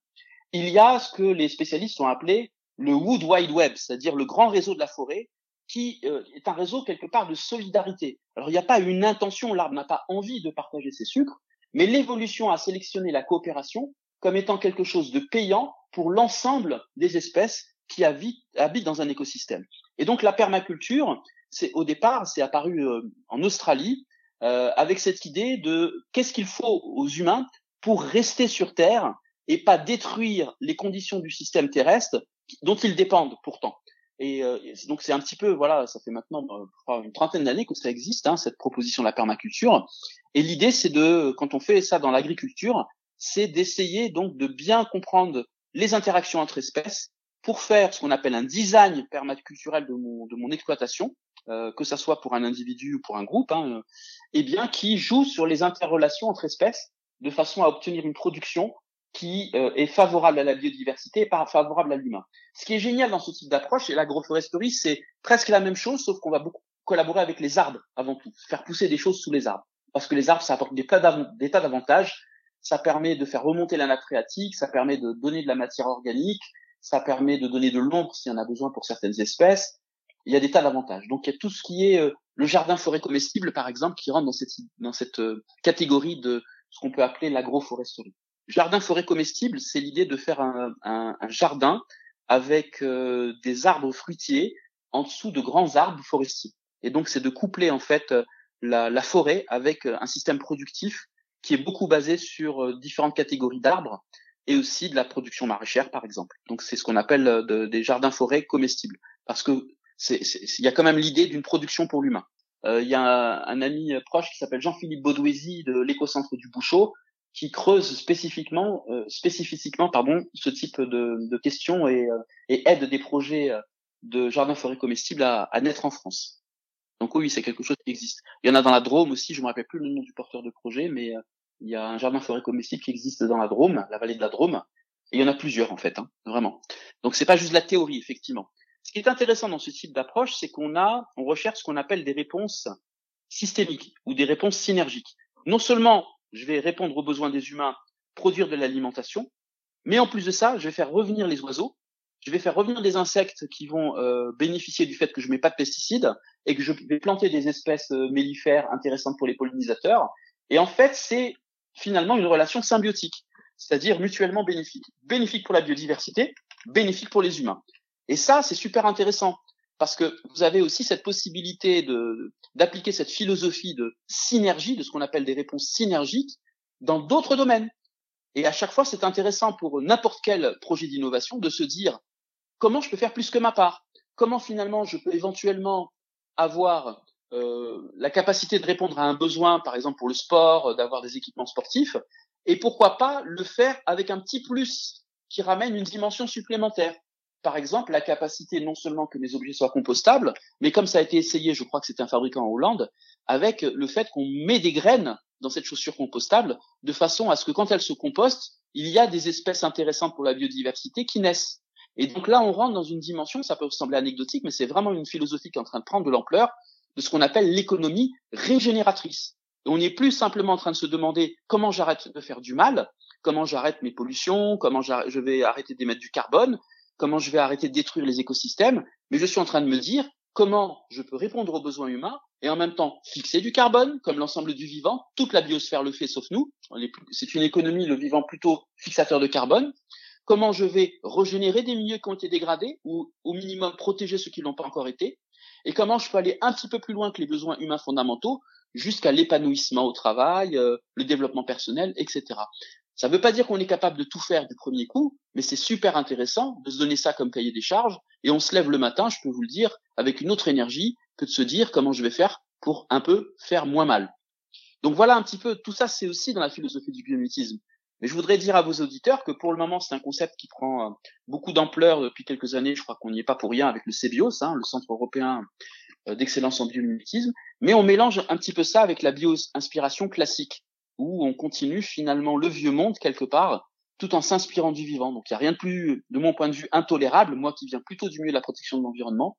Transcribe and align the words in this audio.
il 0.52 0.68
y 0.70 0.80
a 0.80 0.98
ce 0.98 1.12
que 1.12 1.22
les 1.22 1.48
spécialistes 1.48 2.02
ont 2.02 2.08
appelé 2.08 2.52
le 2.78 2.96
Wood 2.96 3.22
Wide 3.22 3.52
Web, 3.52 3.74
c'est-à-dire 3.76 4.16
le 4.16 4.26
grand 4.26 4.48
réseau 4.48 4.74
de 4.74 4.80
la 4.80 4.88
forêt, 4.88 5.30
qui 5.68 6.00
euh, 6.06 6.24
est 6.34 6.48
un 6.48 6.54
réseau 6.54 6.84
quelque 6.84 7.06
part 7.06 7.28
de 7.28 7.36
solidarité. 7.36 8.20
Alors 8.36 8.50
il 8.50 8.54
n'y 8.54 8.58
a 8.58 8.64
pas 8.64 8.80
une 8.80 9.06
intention, 9.06 9.54
l'arbre 9.54 9.76
n'a 9.76 9.84
pas 9.84 10.06
envie 10.10 10.42
de 10.42 10.50
partager 10.50 10.90
ses 10.90 11.06
sucres, 11.06 11.40
mais 11.76 11.86
l'évolution 11.86 12.50
a 12.50 12.58
sélectionné 12.58 13.12
la 13.12 13.22
coopération 13.22 13.94
comme 14.22 14.36
étant 14.36 14.58
quelque 14.58 14.84
chose 14.84 15.12
de 15.12 15.20
payant 15.20 15.76
pour 15.92 16.10
l'ensemble 16.10 16.82
des 16.96 17.16
espèces 17.16 17.75
qui 17.88 18.04
habitent, 18.04 18.44
dans 18.84 19.02
un 19.02 19.10
écosystème. 19.10 19.66
Et 19.98 20.06
donc 20.06 20.22
la 20.22 20.34
permaculture, 20.34 21.22
c'est 21.50 21.72
au 21.74 21.84
départ, 21.84 22.28
c'est 22.28 22.42
apparu 22.42 22.86
euh, 22.86 23.02
en 23.30 23.42
Australie 23.44 24.06
euh, 24.44 24.72
avec 24.76 25.00
cette 25.00 25.26
idée 25.26 25.58
de 25.58 26.06
qu'est-ce 26.12 26.34
qu'il 26.34 26.46
faut 26.46 26.82
aux 26.84 27.08
humains 27.08 27.48
pour 27.82 28.02
rester 28.02 28.48
sur 28.48 28.74
Terre 28.74 29.14
et 29.48 29.64
pas 29.64 29.78
détruire 29.78 30.56
les 30.60 30.76
conditions 30.76 31.20
du 31.20 31.30
système 31.30 31.70
terrestre 31.70 32.26
dont 32.62 32.76
ils 32.76 32.96
dépendent 32.96 33.36
pourtant. 33.44 33.76
Et 34.20 34.44
euh, 34.44 34.58
donc 34.88 35.02
c'est 35.02 35.12
un 35.12 35.20
petit 35.20 35.36
peu, 35.36 35.52
voilà, 35.52 35.88
ça 35.88 36.00
fait 36.00 36.12
maintenant 36.12 36.46
euh, 36.90 37.02
une 37.04 37.12
trentaine 37.12 37.44
d'années 37.44 37.66
que 37.66 37.76
ça 37.76 37.90
existe, 37.90 38.28
hein, 38.28 38.38
cette 38.38 38.58
proposition 38.58 39.04
de 39.04 39.08
la 39.08 39.14
permaculture. 39.14 39.86
Et 40.34 40.42
l'idée, 40.42 40.72
c'est 40.72 40.90
de, 40.90 41.34
quand 41.38 41.54
on 41.54 41.60
fait 41.60 41.82
ça 41.82 42.00
dans 42.00 42.12
l'agriculture, 42.12 42.86
c'est 43.18 43.48
d'essayer 43.48 44.10
donc 44.10 44.38
de 44.38 44.48
bien 44.48 44.86
comprendre 44.86 45.46
les 45.74 45.94
interactions 45.94 46.40
entre 46.40 46.58
espèces 46.58 47.12
pour 47.46 47.62
faire 47.62 47.94
ce 47.94 48.02
qu'on 48.02 48.12
appelle 48.12 48.34
un 48.34 48.44
design 48.44 49.08
permaculturel 49.08 49.86
de 49.86 49.94
mon, 49.94 50.26
de 50.26 50.36
mon 50.36 50.50
exploitation, 50.50 51.16
euh, 51.48 51.72
que 51.78 51.84
ça 51.84 51.96
soit 51.96 52.20
pour 52.20 52.34
un 52.34 52.44
individu 52.44 52.96
ou 52.96 53.02
pour 53.02 53.18
un 53.18 53.24
groupe, 53.24 53.52
hein, 53.52 53.84
et 54.34 54.42
bien 54.42 54.68
qui 54.68 54.98
joue 54.98 55.24
sur 55.24 55.46
les 55.46 55.62
interrelations 55.62 56.28
entre 56.28 56.46
espèces 56.46 56.92
de 57.22 57.30
façon 57.30 57.64
à 57.64 57.68
obtenir 57.68 58.04
une 58.04 58.14
production 58.14 58.74
qui 59.14 59.52
euh, 59.54 59.72
est 59.76 59.86
favorable 59.86 60.40
à 60.40 60.44
la 60.44 60.56
biodiversité 60.56 61.22
et 61.22 61.26
pas 61.28 61.46
favorable 61.46 61.94
à 61.94 61.96
l'humain. 61.96 62.24
Ce 62.56 62.66
qui 62.66 62.74
est 62.74 62.80
génial 62.80 63.12
dans 63.12 63.20
ce 63.20 63.32
type 63.32 63.50
d'approche, 63.50 63.90
et 63.92 63.96
l'agroforesterie, 63.96 64.72
c'est 64.72 65.02
presque 65.22 65.50
la 65.50 65.60
même 65.60 65.76
chose, 65.76 66.04
sauf 66.04 66.20
qu'on 66.20 66.32
va 66.32 66.40
beaucoup 66.40 66.62
collaborer 66.84 67.20
avec 67.20 67.40
les 67.40 67.58
arbres 67.58 67.80
avant 67.96 68.16
tout, 68.16 68.32
faire 68.50 68.64
pousser 68.64 68.90
des 68.90 68.98
choses 68.98 69.22
sous 69.22 69.32
les 69.32 69.48
arbres. 69.48 69.66
Parce 69.94 70.08
que 70.08 70.16
les 70.16 70.30
arbres, 70.30 70.42
ça 70.42 70.56
apporte 70.56 70.74
des 70.74 70.86
tas 70.86 71.00
d'avantages. 71.00 72.26
Ça 72.62 72.80
permet 72.80 73.16
de 73.16 73.26
faire 73.26 73.44
remonter 73.44 73.78
la 73.78 73.86
nappe 73.86 74.02
phréatique, 74.02 74.56
ça 74.56 74.68
permet 74.68 74.98
de 74.98 75.14
donner 75.22 75.44
de 75.44 75.48
la 75.48 75.54
matière 75.54 75.86
organique, 75.86 76.42
ça 76.86 77.00
permet 77.00 77.40
de 77.40 77.48
donner 77.48 77.72
de 77.72 77.80
l'ombre 77.80 78.14
s'il 78.14 78.32
y 78.32 78.36
en 78.36 78.38
a 78.38 78.46
besoin 78.46 78.70
pour 78.70 78.86
certaines 78.86 79.20
espèces. 79.20 79.80
Il 80.28 80.34
y 80.34 80.36
a 80.36 80.40
des 80.40 80.52
tas 80.52 80.62
d'avantages. 80.62 81.08
Donc 81.08 81.26
il 81.26 81.32
y 81.32 81.36
a 81.36 81.38
tout 81.40 81.50
ce 81.50 81.64
qui 81.64 81.88
est 81.88 82.00
euh, 82.00 82.12
le 82.36 82.46
jardin 82.46 82.78
forêt 82.78 83.00
comestible, 83.00 83.54
par 83.54 83.68
exemple, 83.68 83.96
qui 83.96 84.12
rentre 84.12 84.28
dans 84.28 84.32
cette, 84.32 84.52
dans 84.78 84.94
cette 84.94 85.20
euh, 85.20 85.44
catégorie 85.64 86.20
de 86.20 86.44
ce 86.70 86.80
qu'on 86.80 86.92
peut 86.92 87.02
appeler 87.02 87.32
l'agroforesterie. 87.32 88.14
Jardin 88.48 88.80
forêt 88.80 89.04
comestible, 89.04 89.60
c'est 89.60 89.80
l'idée 89.80 90.06
de 90.06 90.16
faire 90.16 90.40
un, 90.42 91.16
jardin 91.28 91.82
avec 92.28 92.84
euh, 92.84 93.34
des 93.44 93.66
arbres 93.66 93.92
fruitiers 93.92 94.56
en 94.92 95.02
dessous 95.02 95.32
de 95.32 95.42
grands 95.42 95.78
arbres 95.78 96.04
forestiers. 96.04 96.54
Et 96.84 96.92
donc 96.92 97.10
c'est 97.10 97.20
de 97.20 97.30
coupler 97.30 97.72
en 97.72 97.80
fait 97.80 98.14
la, 98.62 99.02
forêt 99.02 99.44
avec 99.48 99.88
un 99.88 100.06
système 100.06 100.38
productif 100.38 101.06
qui 101.42 101.56
est 101.56 101.64
beaucoup 101.64 101.88
basé 101.88 102.18
sur 102.18 102.78
différentes 102.78 103.16
catégories 103.16 103.62
d'arbres 103.62 104.06
et 104.48 104.56
aussi 104.56 104.90
de 104.90 104.96
la 104.96 105.06
production 105.06 105.48
maraîchère 105.48 105.92
par 105.92 106.06
exemple. 106.06 106.38
Donc 106.48 106.62
c'est 106.62 106.76
ce 106.76 106.84
qu'on 106.84 106.96
appelle 106.96 107.24
de, 107.48 107.66
des 107.66 107.84
jardins 107.84 108.12
forêts 108.12 108.46
comestibles 108.46 108.98
parce 109.26 109.44
que 109.44 109.68
il 110.10 110.66
y 110.66 110.68
a 110.68 110.72
quand 110.72 110.84
même 110.84 110.98
l'idée 110.98 111.26
d'une 111.28 111.42
production 111.42 111.88
pour 111.88 112.02
l'humain. 112.02 112.26
Euh, 112.66 112.82
il 112.82 112.88
y 112.88 112.96
a 112.96 113.02
un, 113.02 113.48
un, 113.48 113.62
ami 113.62 113.94
proche 114.06 114.30
qui 114.32 114.38
s'appelle 114.38 114.62
Jean-Philippe 114.62 115.02
Baudouézy 115.02 115.64
de 115.64 115.80
l'écocentre 115.80 116.36
du 116.36 116.50
Bouchot 116.50 116.94
qui 117.36 117.52
creuse 117.52 117.98
spécifiquement, 117.98 118.86
euh, 118.90 119.04
spécifiquement 119.10 119.90
pardon, 119.90 120.24
ce 120.34 120.50
type 120.50 120.80
de, 120.80 121.18
de 121.20 121.38
questions 121.38 121.88
et, 121.88 122.10
euh, 122.10 122.18
et, 122.48 122.68
aide 122.68 122.86
des 122.86 122.98
projets 122.98 123.52
euh, 123.52 123.62
de 124.04 124.30
jardins 124.30 124.56
forêts 124.56 124.78
comestibles 124.78 125.22
à, 125.22 125.44
à 125.44 125.62
naître 125.62 125.86
en 125.86 125.92
France. 125.92 126.42
Donc 127.02 127.14
oui, 127.14 127.30
c'est 127.30 127.42
quelque 127.42 127.62
chose 127.62 127.76
qui 127.86 127.92
existe. 127.92 128.22
Il 128.42 128.48
y 128.48 128.52
en 128.52 128.56
a 128.56 128.62
dans 128.62 128.72
la 128.72 128.80
Drôme 128.80 129.12
aussi, 129.12 129.34
je 129.34 129.42
me 129.42 129.48
rappelle 129.48 129.68
plus 129.68 129.80
le 129.80 129.90
nom 129.90 130.02
du 130.02 130.14
porteur 130.14 130.44
de 130.44 130.50
projet, 130.50 130.88
mais 130.88 131.12
il 131.62 131.70
y 131.70 131.76
a 131.76 131.88
un 131.88 131.98
jardin 131.98 132.20
forêt 132.20 132.42
comestible 132.42 132.84
qui 132.84 132.92
existe 132.92 133.24
dans 133.24 133.38
la 133.38 133.48
Drôme, 133.48 133.86
la 133.90 133.98
vallée 133.98 134.16
de 134.16 134.22
la 134.22 134.30
Drôme, 134.30 134.62
et 135.12 135.18
il 135.18 135.22
y 135.22 135.24
en 135.24 135.28
a 135.28 135.34
plusieurs 135.34 135.72
en 135.72 135.78
fait, 135.78 136.00
hein, 136.00 136.10
vraiment. 136.26 136.62
Donc 137.04 137.16
c'est 137.16 137.26
pas 137.26 137.38
juste 137.38 137.54
la 137.54 137.62
théorie, 137.62 137.98
effectivement. 137.98 138.50
Ce 138.84 138.92
qui 138.92 139.00
est 139.00 139.08
intéressant 139.08 139.50
dans 139.50 139.60
ce 139.60 139.72
type 139.72 139.94
d'approche, 139.94 140.36
c'est 140.36 140.50
qu'on 140.50 140.76
a, 140.76 141.08
on 141.18 141.26
recherche 141.26 141.60
ce 141.60 141.64
qu'on 141.64 141.78
appelle 141.78 142.04
des 142.04 142.12
réponses 142.12 142.68
systémiques 143.30 143.94
ou 144.06 144.14
des 144.14 144.26
réponses 144.26 144.58
synergiques. 144.58 145.16
Non 145.46 145.60
seulement 145.60 146.06
je 146.34 146.46
vais 146.46 146.60
répondre 146.60 146.96
aux 146.98 147.04
besoins 147.04 147.30
des 147.30 147.50
humains, 147.50 147.76
produire 148.14 148.48
de 148.48 148.56
l'alimentation, 148.56 149.32
mais 149.86 150.00
en 150.00 150.08
plus 150.08 150.26
de 150.26 150.32
ça, 150.32 150.58
je 150.58 150.68
vais 150.68 150.74
faire 150.74 150.92
revenir 150.92 151.28
les 151.28 151.42
oiseaux, 151.42 151.78
je 152.20 152.32
vais 152.32 152.40
faire 152.40 152.56
revenir 152.56 152.82
des 152.82 152.96
insectes 152.96 153.48
qui 153.50 153.68
vont 153.68 153.98
euh, 153.98 154.32
bénéficier 154.38 154.86
du 154.86 154.96
fait 154.96 155.14
que 155.14 155.22
je 155.22 155.30
mets 155.30 155.38
pas 155.38 155.52
de 155.52 155.56
pesticides 155.56 156.12
et 156.46 156.56
que 156.56 156.64
je 156.64 156.74
vais 156.90 157.00
planter 157.00 157.30
des 157.30 157.48
espèces 157.48 157.92
euh, 157.92 158.10
mellifères 158.10 158.68
intéressantes 158.72 159.18
pour 159.18 159.28
les 159.28 159.36
pollinisateurs. 159.36 160.10
Et 160.50 160.58
en 160.58 160.66
fait, 160.66 160.96
c'est 160.96 161.36
finalement 161.76 162.18
une 162.18 162.26
relation 162.26 162.62
symbiotique, 162.62 163.26
c'est-à-dire 163.58 164.00
mutuellement 164.00 164.44
bénéfique. 164.44 164.86
Bénéfique 165.04 165.46
pour 165.46 165.54
la 165.54 165.62
biodiversité, 165.62 166.34
bénéfique 166.66 167.10
pour 167.10 167.22
les 167.22 167.40
humains. 167.40 167.62
Et 168.08 168.16
ça, 168.16 168.42
c'est 168.42 168.56
super 168.56 168.86
intéressant 168.86 169.38
parce 169.78 169.96
que 169.96 170.18
vous 170.30 170.44
avez 170.44 170.62
aussi 170.62 170.84
cette 170.84 171.04
possibilité 171.04 171.82
de 171.82 172.34
d'appliquer 172.56 172.94
cette 172.94 173.12
philosophie 173.12 173.76
de 173.76 173.94
synergie, 174.08 174.78
de 174.78 174.84
ce 174.84 174.92
qu'on 174.92 175.02
appelle 175.02 175.26
des 175.26 175.34
réponses 175.34 175.66
synergiques, 175.66 176.40
dans 176.80 177.00
d'autres 177.00 177.36
domaines. 177.36 177.70
Et 178.36 178.46
à 178.46 178.54
chaque 178.54 178.72
fois, 178.72 178.86
c'est 178.86 179.04
intéressant 179.04 179.54
pour 179.54 179.82
n'importe 179.82 180.20
quel 180.24 180.58
projet 180.62 180.88
d'innovation 180.88 181.38
de 181.38 181.50
se 181.50 181.64
dire 181.64 182.00
comment 182.58 182.80
je 182.80 182.90
peux 182.90 182.98
faire 182.98 183.14
plus 183.14 183.30
que 183.30 183.38
ma 183.38 183.52
part, 183.52 183.86
comment 184.16 184.40
finalement 184.40 184.86
je 184.86 184.98
peux 184.98 185.14
éventuellement 185.14 185.92
avoir 186.38 187.05
euh, 187.36 187.92
la 187.98 188.10
capacité 188.10 188.60
de 188.60 188.66
répondre 188.66 188.98
à 189.00 189.04
un 189.04 189.14
besoin, 189.14 189.60
par 189.60 189.76
exemple 189.76 189.98
pour 189.98 190.08
le 190.08 190.14
sport, 190.14 190.76
d'avoir 190.76 191.02
des 191.02 191.18
équipements 191.18 191.46
sportifs, 191.46 191.98
et 192.46 192.58
pourquoi 192.58 192.98
pas 192.98 193.22
le 193.26 193.44
faire 193.44 193.78
avec 193.86 194.10
un 194.10 194.20
petit 194.20 194.42
plus 194.42 195.06
qui 195.30 195.42
ramène 195.42 195.76
une 195.76 195.84
dimension 195.84 196.28
supplémentaire 196.28 196.96
par 197.46 197.58
exemple, 197.58 197.92
la 197.92 198.02
capacité 198.02 198.60
non 198.60 198.74
seulement 198.74 199.06
que 199.06 199.20
mes 199.20 199.36
objets 199.36 199.54
soient 199.54 199.70
compostables, 199.70 200.34
mais 200.62 200.72
comme 200.72 200.88
ça 200.88 200.98
a 200.98 201.02
été 201.04 201.18
essayé, 201.18 201.54
je 201.54 201.64
crois 201.64 201.80
que 201.80 201.86
c'était 201.86 202.02
un 202.02 202.08
fabricant 202.08 202.44
en 202.44 202.50
Hollande, 202.50 202.90
avec 203.28 203.62
le 203.62 203.86
fait 203.86 204.10
qu'on 204.10 204.26
met 204.48 204.58
des 204.58 204.74
graines 204.74 205.16
dans 205.42 205.52
cette 205.52 205.66
chaussure 205.66 205.96
compostable, 205.96 206.58
de 206.82 206.92
façon 206.92 207.30
à 207.30 207.36
ce 207.36 207.46
que 207.46 207.52
quand 207.52 207.70
elle 207.70 207.84
se 207.84 207.94
composte, 207.94 208.54
il 208.74 208.88
y 208.88 208.98
a 208.98 209.06
des 209.06 209.30
espèces 209.30 209.64
intéressantes 209.64 210.16
pour 210.16 210.24
la 210.24 210.34
biodiversité 210.34 211.06
qui 211.06 211.20
naissent. 211.20 211.62
Et 211.98 212.08
donc 212.08 212.28
là, 212.28 212.42
on 212.42 212.52
rentre 212.52 212.74
dans 212.74 212.82
une 212.82 213.00
dimension, 213.00 213.44
ça 213.44 213.56
peut 213.56 213.70
sembler 213.70 213.98
anecdotique, 213.98 214.44
mais 214.44 214.50
c'est 214.50 214.66
vraiment 214.66 214.92
une 214.92 215.06
philosophie 215.06 215.52
qui 215.52 215.60
est 215.60 215.62
en 215.62 215.66
train 215.66 215.80
de 215.80 215.86
prendre 215.86 216.08
de 216.08 216.12
l'ampleur, 216.12 216.50
de 216.96 217.02
ce 217.02 217.10
qu'on 217.10 217.22
appelle 217.22 217.52
l'économie 217.52 218.14
régénératrice. 218.32 219.38
On 219.66 219.78
n'est 219.78 219.90
plus 219.90 220.12
simplement 220.12 220.54
en 220.54 220.58
train 220.58 220.72
de 220.72 220.76
se 220.76 220.86
demander 220.86 221.36
comment 221.48 221.72
j'arrête 221.72 222.14
de 222.14 222.22
faire 222.22 222.42
du 222.42 222.54
mal, 222.54 222.90
comment 223.22 223.46
j'arrête 223.46 223.82
mes 223.82 223.92
pollutions, 223.92 224.58
comment 224.58 224.82
je 224.82 225.20
vais 225.20 225.44
arrêter 225.44 225.74
d'émettre 225.74 226.00
du 226.00 226.12
carbone, 226.12 226.60
comment 226.98 227.20
je 227.20 227.32
vais 227.32 227.40
arrêter 227.40 227.68
de 227.70 227.74
détruire 227.74 228.06
les 228.06 228.20
écosystèmes, 228.20 228.86
mais 229.10 229.18
je 229.18 229.26
suis 229.26 229.40
en 229.40 229.46
train 229.46 229.62
de 229.62 229.68
me 229.68 229.78
dire 229.78 230.08
comment 230.34 230.86
je 230.90 231.02
peux 231.02 231.16
répondre 231.16 231.54
aux 231.54 231.62
besoins 231.62 231.88
humains 231.88 232.20
et 232.42 232.50
en 232.50 232.56
même 232.56 232.76
temps 232.76 233.00
fixer 233.06 233.42
du 233.42 233.52
carbone, 233.52 234.00
comme 234.04 234.20
l'ensemble 234.20 234.54
du 234.54 234.66
vivant, 234.66 235.06
toute 235.16 235.34
la 235.34 235.42
biosphère 235.42 235.82
le 235.82 235.92
fait 235.92 236.08
sauf 236.08 236.26
nous, 236.30 236.52
c'est 237.12 237.34
une 237.34 237.42
économie, 237.42 237.86
le 237.86 237.96
vivant 237.96 238.22
plutôt 238.22 238.64
fixateur 238.76 239.20
de 239.20 239.28
carbone, 239.28 239.74
comment 240.26 240.52
je 240.52 240.66
vais 240.66 240.94
régénérer 241.04 241.64
des 241.64 241.76
milieux 241.76 241.98
qui 241.98 242.10
ont 242.10 242.14
été 242.14 242.28
dégradés 242.28 242.80
ou 242.84 243.12
au 243.24 243.34
minimum 243.34 243.74
protéger 243.78 244.18
ceux 244.18 244.30
qui 244.30 244.42
l'ont 244.42 244.54
pas 244.54 244.66
encore 244.66 244.88
été, 244.88 245.18
et 245.66 245.74
comment 245.74 245.98
je 245.98 246.10
peux 246.10 246.18
aller 246.18 246.38
un 246.42 246.54
petit 246.54 246.68
peu 246.68 246.80
plus 246.80 246.94
loin 246.94 247.12
que 247.12 247.22
les 247.22 247.28
besoins 247.28 247.58
humains 247.60 247.78
fondamentaux 247.78 248.42
jusqu'à 248.74 249.12
l'épanouissement 249.12 249.86
au 249.86 249.94
travail, 249.94 250.58
euh, 250.58 250.78
le 250.96 251.06
développement 251.06 251.44
personnel, 251.44 251.94
etc. 251.96 252.24
Ça 252.96 253.08
ne 253.08 253.14
veut 253.14 253.22
pas 253.22 253.32
dire 253.32 253.46
qu'on 253.48 253.60
est 253.60 253.68
capable 253.68 253.98
de 253.98 254.04
tout 254.04 254.20
faire 254.20 254.48
du 254.48 254.56
premier 254.56 254.88
coup, 254.88 255.18
mais 255.34 255.42
c'est 255.42 255.56
super 255.56 255.98
intéressant 255.98 256.62
de 256.66 256.72
se 256.72 256.78
donner 256.78 256.96
ça 256.96 257.14
comme 257.14 257.32
cahier 257.32 257.52
des 257.52 257.62
charges, 257.62 257.98
et 258.24 258.32
on 258.32 258.40
se 258.40 258.56
lève 258.56 258.70
le 258.70 258.78
matin, 258.78 259.10
je 259.10 259.18
peux 259.22 259.30
vous 259.30 259.42
le 259.42 259.48
dire, 259.48 259.76
avec 259.98 260.22
une 260.22 260.32
autre 260.32 260.48
énergie 260.48 260.96
que 261.18 261.26
de 261.26 261.30
se 261.30 261.42
dire 261.42 261.72
comment 261.72 261.92
je 261.92 262.04
vais 262.04 262.10
faire 262.10 262.42
pour 262.62 262.88
un 262.90 263.02
peu 263.02 263.34
faire 263.40 263.66
moins 263.66 263.86
mal. 263.86 264.14
Donc 264.82 264.94
voilà 264.94 265.16
un 265.16 265.24
petit 265.24 265.38
peu, 265.38 265.56
tout 265.56 265.72
ça 265.72 265.88
c'est 265.88 266.08
aussi 266.08 266.34
dans 266.34 266.42
la 266.42 266.50
philosophie 266.50 266.92
du 266.92 267.04
biomimétisme. 267.04 267.58
Mais 268.02 268.08
je 268.08 268.14
voudrais 268.14 268.38
dire 268.38 268.56
à 268.56 268.62
vos 268.62 268.74
auditeurs 268.82 269.24
que 269.24 269.32
pour 269.32 269.52
le 269.52 269.58
moment 269.58 269.80
c'est 269.80 269.96
un 269.96 270.00
concept 270.00 270.36
qui 270.38 270.48
prend 270.48 270.88
euh, 270.88 270.94
beaucoup 271.28 271.54
d'ampleur 271.54 272.02
depuis 272.02 272.26
quelques 272.26 272.56
années, 272.56 272.76
je 272.76 272.84
crois 272.84 272.98
qu'on 273.00 273.12
n'y 273.12 273.20
est 273.20 273.24
pas 273.24 273.36
pour 273.36 273.52
rien 273.52 273.68
avec 273.68 273.84
le 273.86 273.92
CBIOS, 273.92 274.42
hein, 274.42 274.54
le 274.56 274.64
Centre 274.64 274.92
européen 274.92 275.42
euh, 276.08 276.16
d'excellence 276.16 276.60
en 276.60 276.68
biomimétisme, 276.68 277.32
mais 277.62 277.74
on 277.74 277.84
mélange 277.84 278.24
un 278.30 278.38
petit 278.38 278.54
peu 278.54 278.64
ça 278.64 278.82
avec 278.82 279.02
la 279.02 279.12
bio-inspiration 279.12 280.10
classique 280.10 280.64
où 280.98 281.26
on 281.26 281.34
continue 281.34 281.82
finalement 281.82 282.38
le 282.38 282.48
vieux 282.48 282.72
monde 282.72 282.98
quelque 283.00 283.26
part, 283.26 283.70
tout 283.98 284.16
en 284.16 284.22
s'inspirant 284.22 284.72
du 284.72 284.86
vivant. 284.86 285.12
Donc 285.12 285.30
il 285.30 285.34
n'y 285.34 285.36
a 285.36 285.40
rien 285.40 285.52
de 285.52 285.58
plus, 285.58 286.06
de 286.10 286.20
mon 286.20 286.34
point 286.34 286.50
de 286.50 286.56
vue, 286.56 286.68
intolérable, 286.72 287.36
moi 287.36 287.54
qui 287.54 287.66
viens 287.66 287.82
plutôt 287.82 288.10
du 288.10 288.20
milieu 288.20 288.32
de 288.32 288.36
la 288.36 288.42
protection 288.42 288.78
de 288.78 288.84
l'environnement, 288.84 289.38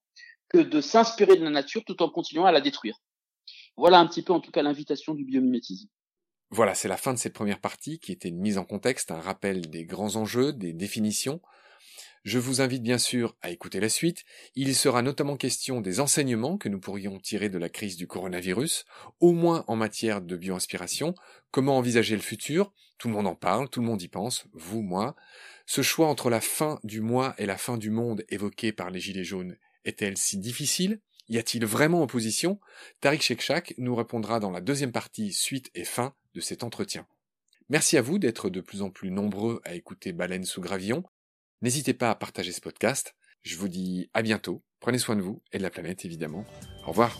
que 0.48 0.58
de 0.58 0.80
s'inspirer 0.80 1.36
de 1.36 1.44
la 1.44 1.50
nature 1.50 1.82
tout 1.86 2.02
en 2.02 2.08
continuant 2.08 2.46
à 2.46 2.52
la 2.52 2.60
détruire. 2.60 2.98
Voilà 3.76 3.98
un 3.98 4.06
petit 4.06 4.22
peu 4.22 4.32
en 4.32 4.40
tout 4.40 4.50
cas 4.50 4.62
l'invitation 4.62 5.14
du 5.14 5.24
biomimétisme. 5.24 5.88
Voilà, 6.50 6.74
c'est 6.74 6.88
la 6.88 6.96
fin 6.96 7.12
de 7.12 7.18
cette 7.18 7.34
première 7.34 7.60
partie 7.60 7.98
qui 7.98 8.12
était 8.12 8.28
une 8.28 8.40
mise 8.40 8.58
en 8.58 8.64
contexte, 8.64 9.10
un 9.10 9.20
rappel 9.20 9.68
des 9.68 9.84
grands 9.84 10.16
enjeux, 10.16 10.52
des 10.52 10.72
définitions, 10.72 11.40
je 12.26 12.40
vous 12.40 12.60
invite 12.60 12.82
bien 12.82 12.98
sûr 12.98 13.36
à 13.40 13.50
écouter 13.50 13.78
la 13.78 13.88
suite. 13.88 14.24
Il 14.56 14.74
sera 14.74 15.00
notamment 15.00 15.36
question 15.36 15.80
des 15.80 16.00
enseignements 16.00 16.58
que 16.58 16.68
nous 16.68 16.80
pourrions 16.80 17.20
tirer 17.20 17.48
de 17.48 17.56
la 17.56 17.68
crise 17.68 17.96
du 17.96 18.08
coronavirus, 18.08 18.84
au 19.20 19.30
moins 19.30 19.64
en 19.68 19.76
matière 19.76 20.20
de 20.20 20.36
bioinspiration, 20.36 21.14
comment 21.52 21.78
envisager 21.78 22.16
le 22.16 22.22
futur, 22.22 22.72
tout 22.98 23.06
le 23.06 23.14
monde 23.14 23.28
en 23.28 23.36
parle, 23.36 23.68
tout 23.68 23.80
le 23.80 23.86
monde 23.86 24.02
y 24.02 24.08
pense, 24.08 24.48
vous, 24.54 24.82
moi. 24.82 25.14
Ce 25.66 25.82
choix 25.82 26.08
entre 26.08 26.28
la 26.28 26.40
fin 26.40 26.80
du 26.82 27.00
mois 27.00 27.32
et 27.38 27.46
la 27.46 27.56
fin 27.56 27.78
du 27.78 27.90
monde 27.90 28.24
évoqué 28.28 28.72
par 28.72 28.90
les 28.90 28.98
Gilets 28.98 29.22
jaunes 29.22 29.56
est-elle 29.84 30.16
si 30.16 30.36
difficile? 30.36 31.00
Y 31.28 31.38
a-t-il 31.38 31.66
vraiment 31.66 32.02
opposition? 32.02 32.60
Tariq 33.00 33.22
Shekchak 33.22 33.74
nous 33.78 33.94
répondra 33.94 34.40
dans 34.40 34.50
la 34.50 34.60
deuxième 34.60 34.92
partie 34.92 35.32
suite 35.32 35.70
et 35.74 35.84
fin 35.84 36.14
de 36.34 36.40
cet 36.40 36.62
entretien. 36.62 37.06
Merci 37.68 37.96
à 37.96 38.02
vous 38.02 38.18
d'être 38.18 38.48
de 38.48 38.60
plus 38.60 38.82
en 38.82 38.90
plus 38.90 39.10
nombreux 39.10 39.60
à 39.64 39.74
écouter 39.74 40.12
Baleine 40.12 40.44
sous 40.44 40.60
Gravillon. 40.60 41.02
N'hésitez 41.62 41.94
pas 41.94 42.10
à 42.10 42.14
partager 42.14 42.52
ce 42.52 42.60
podcast. 42.60 43.14
Je 43.42 43.56
vous 43.56 43.68
dis 43.68 44.08
à 44.14 44.22
bientôt. 44.22 44.62
Prenez 44.80 44.98
soin 44.98 45.16
de 45.16 45.22
vous 45.22 45.42
et 45.52 45.58
de 45.58 45.62
la 45.62 45.70
planète 45.70 46.04
évidemment. 46.04 46.44
Au 46.84 46.90
revoir. 46.90 47.18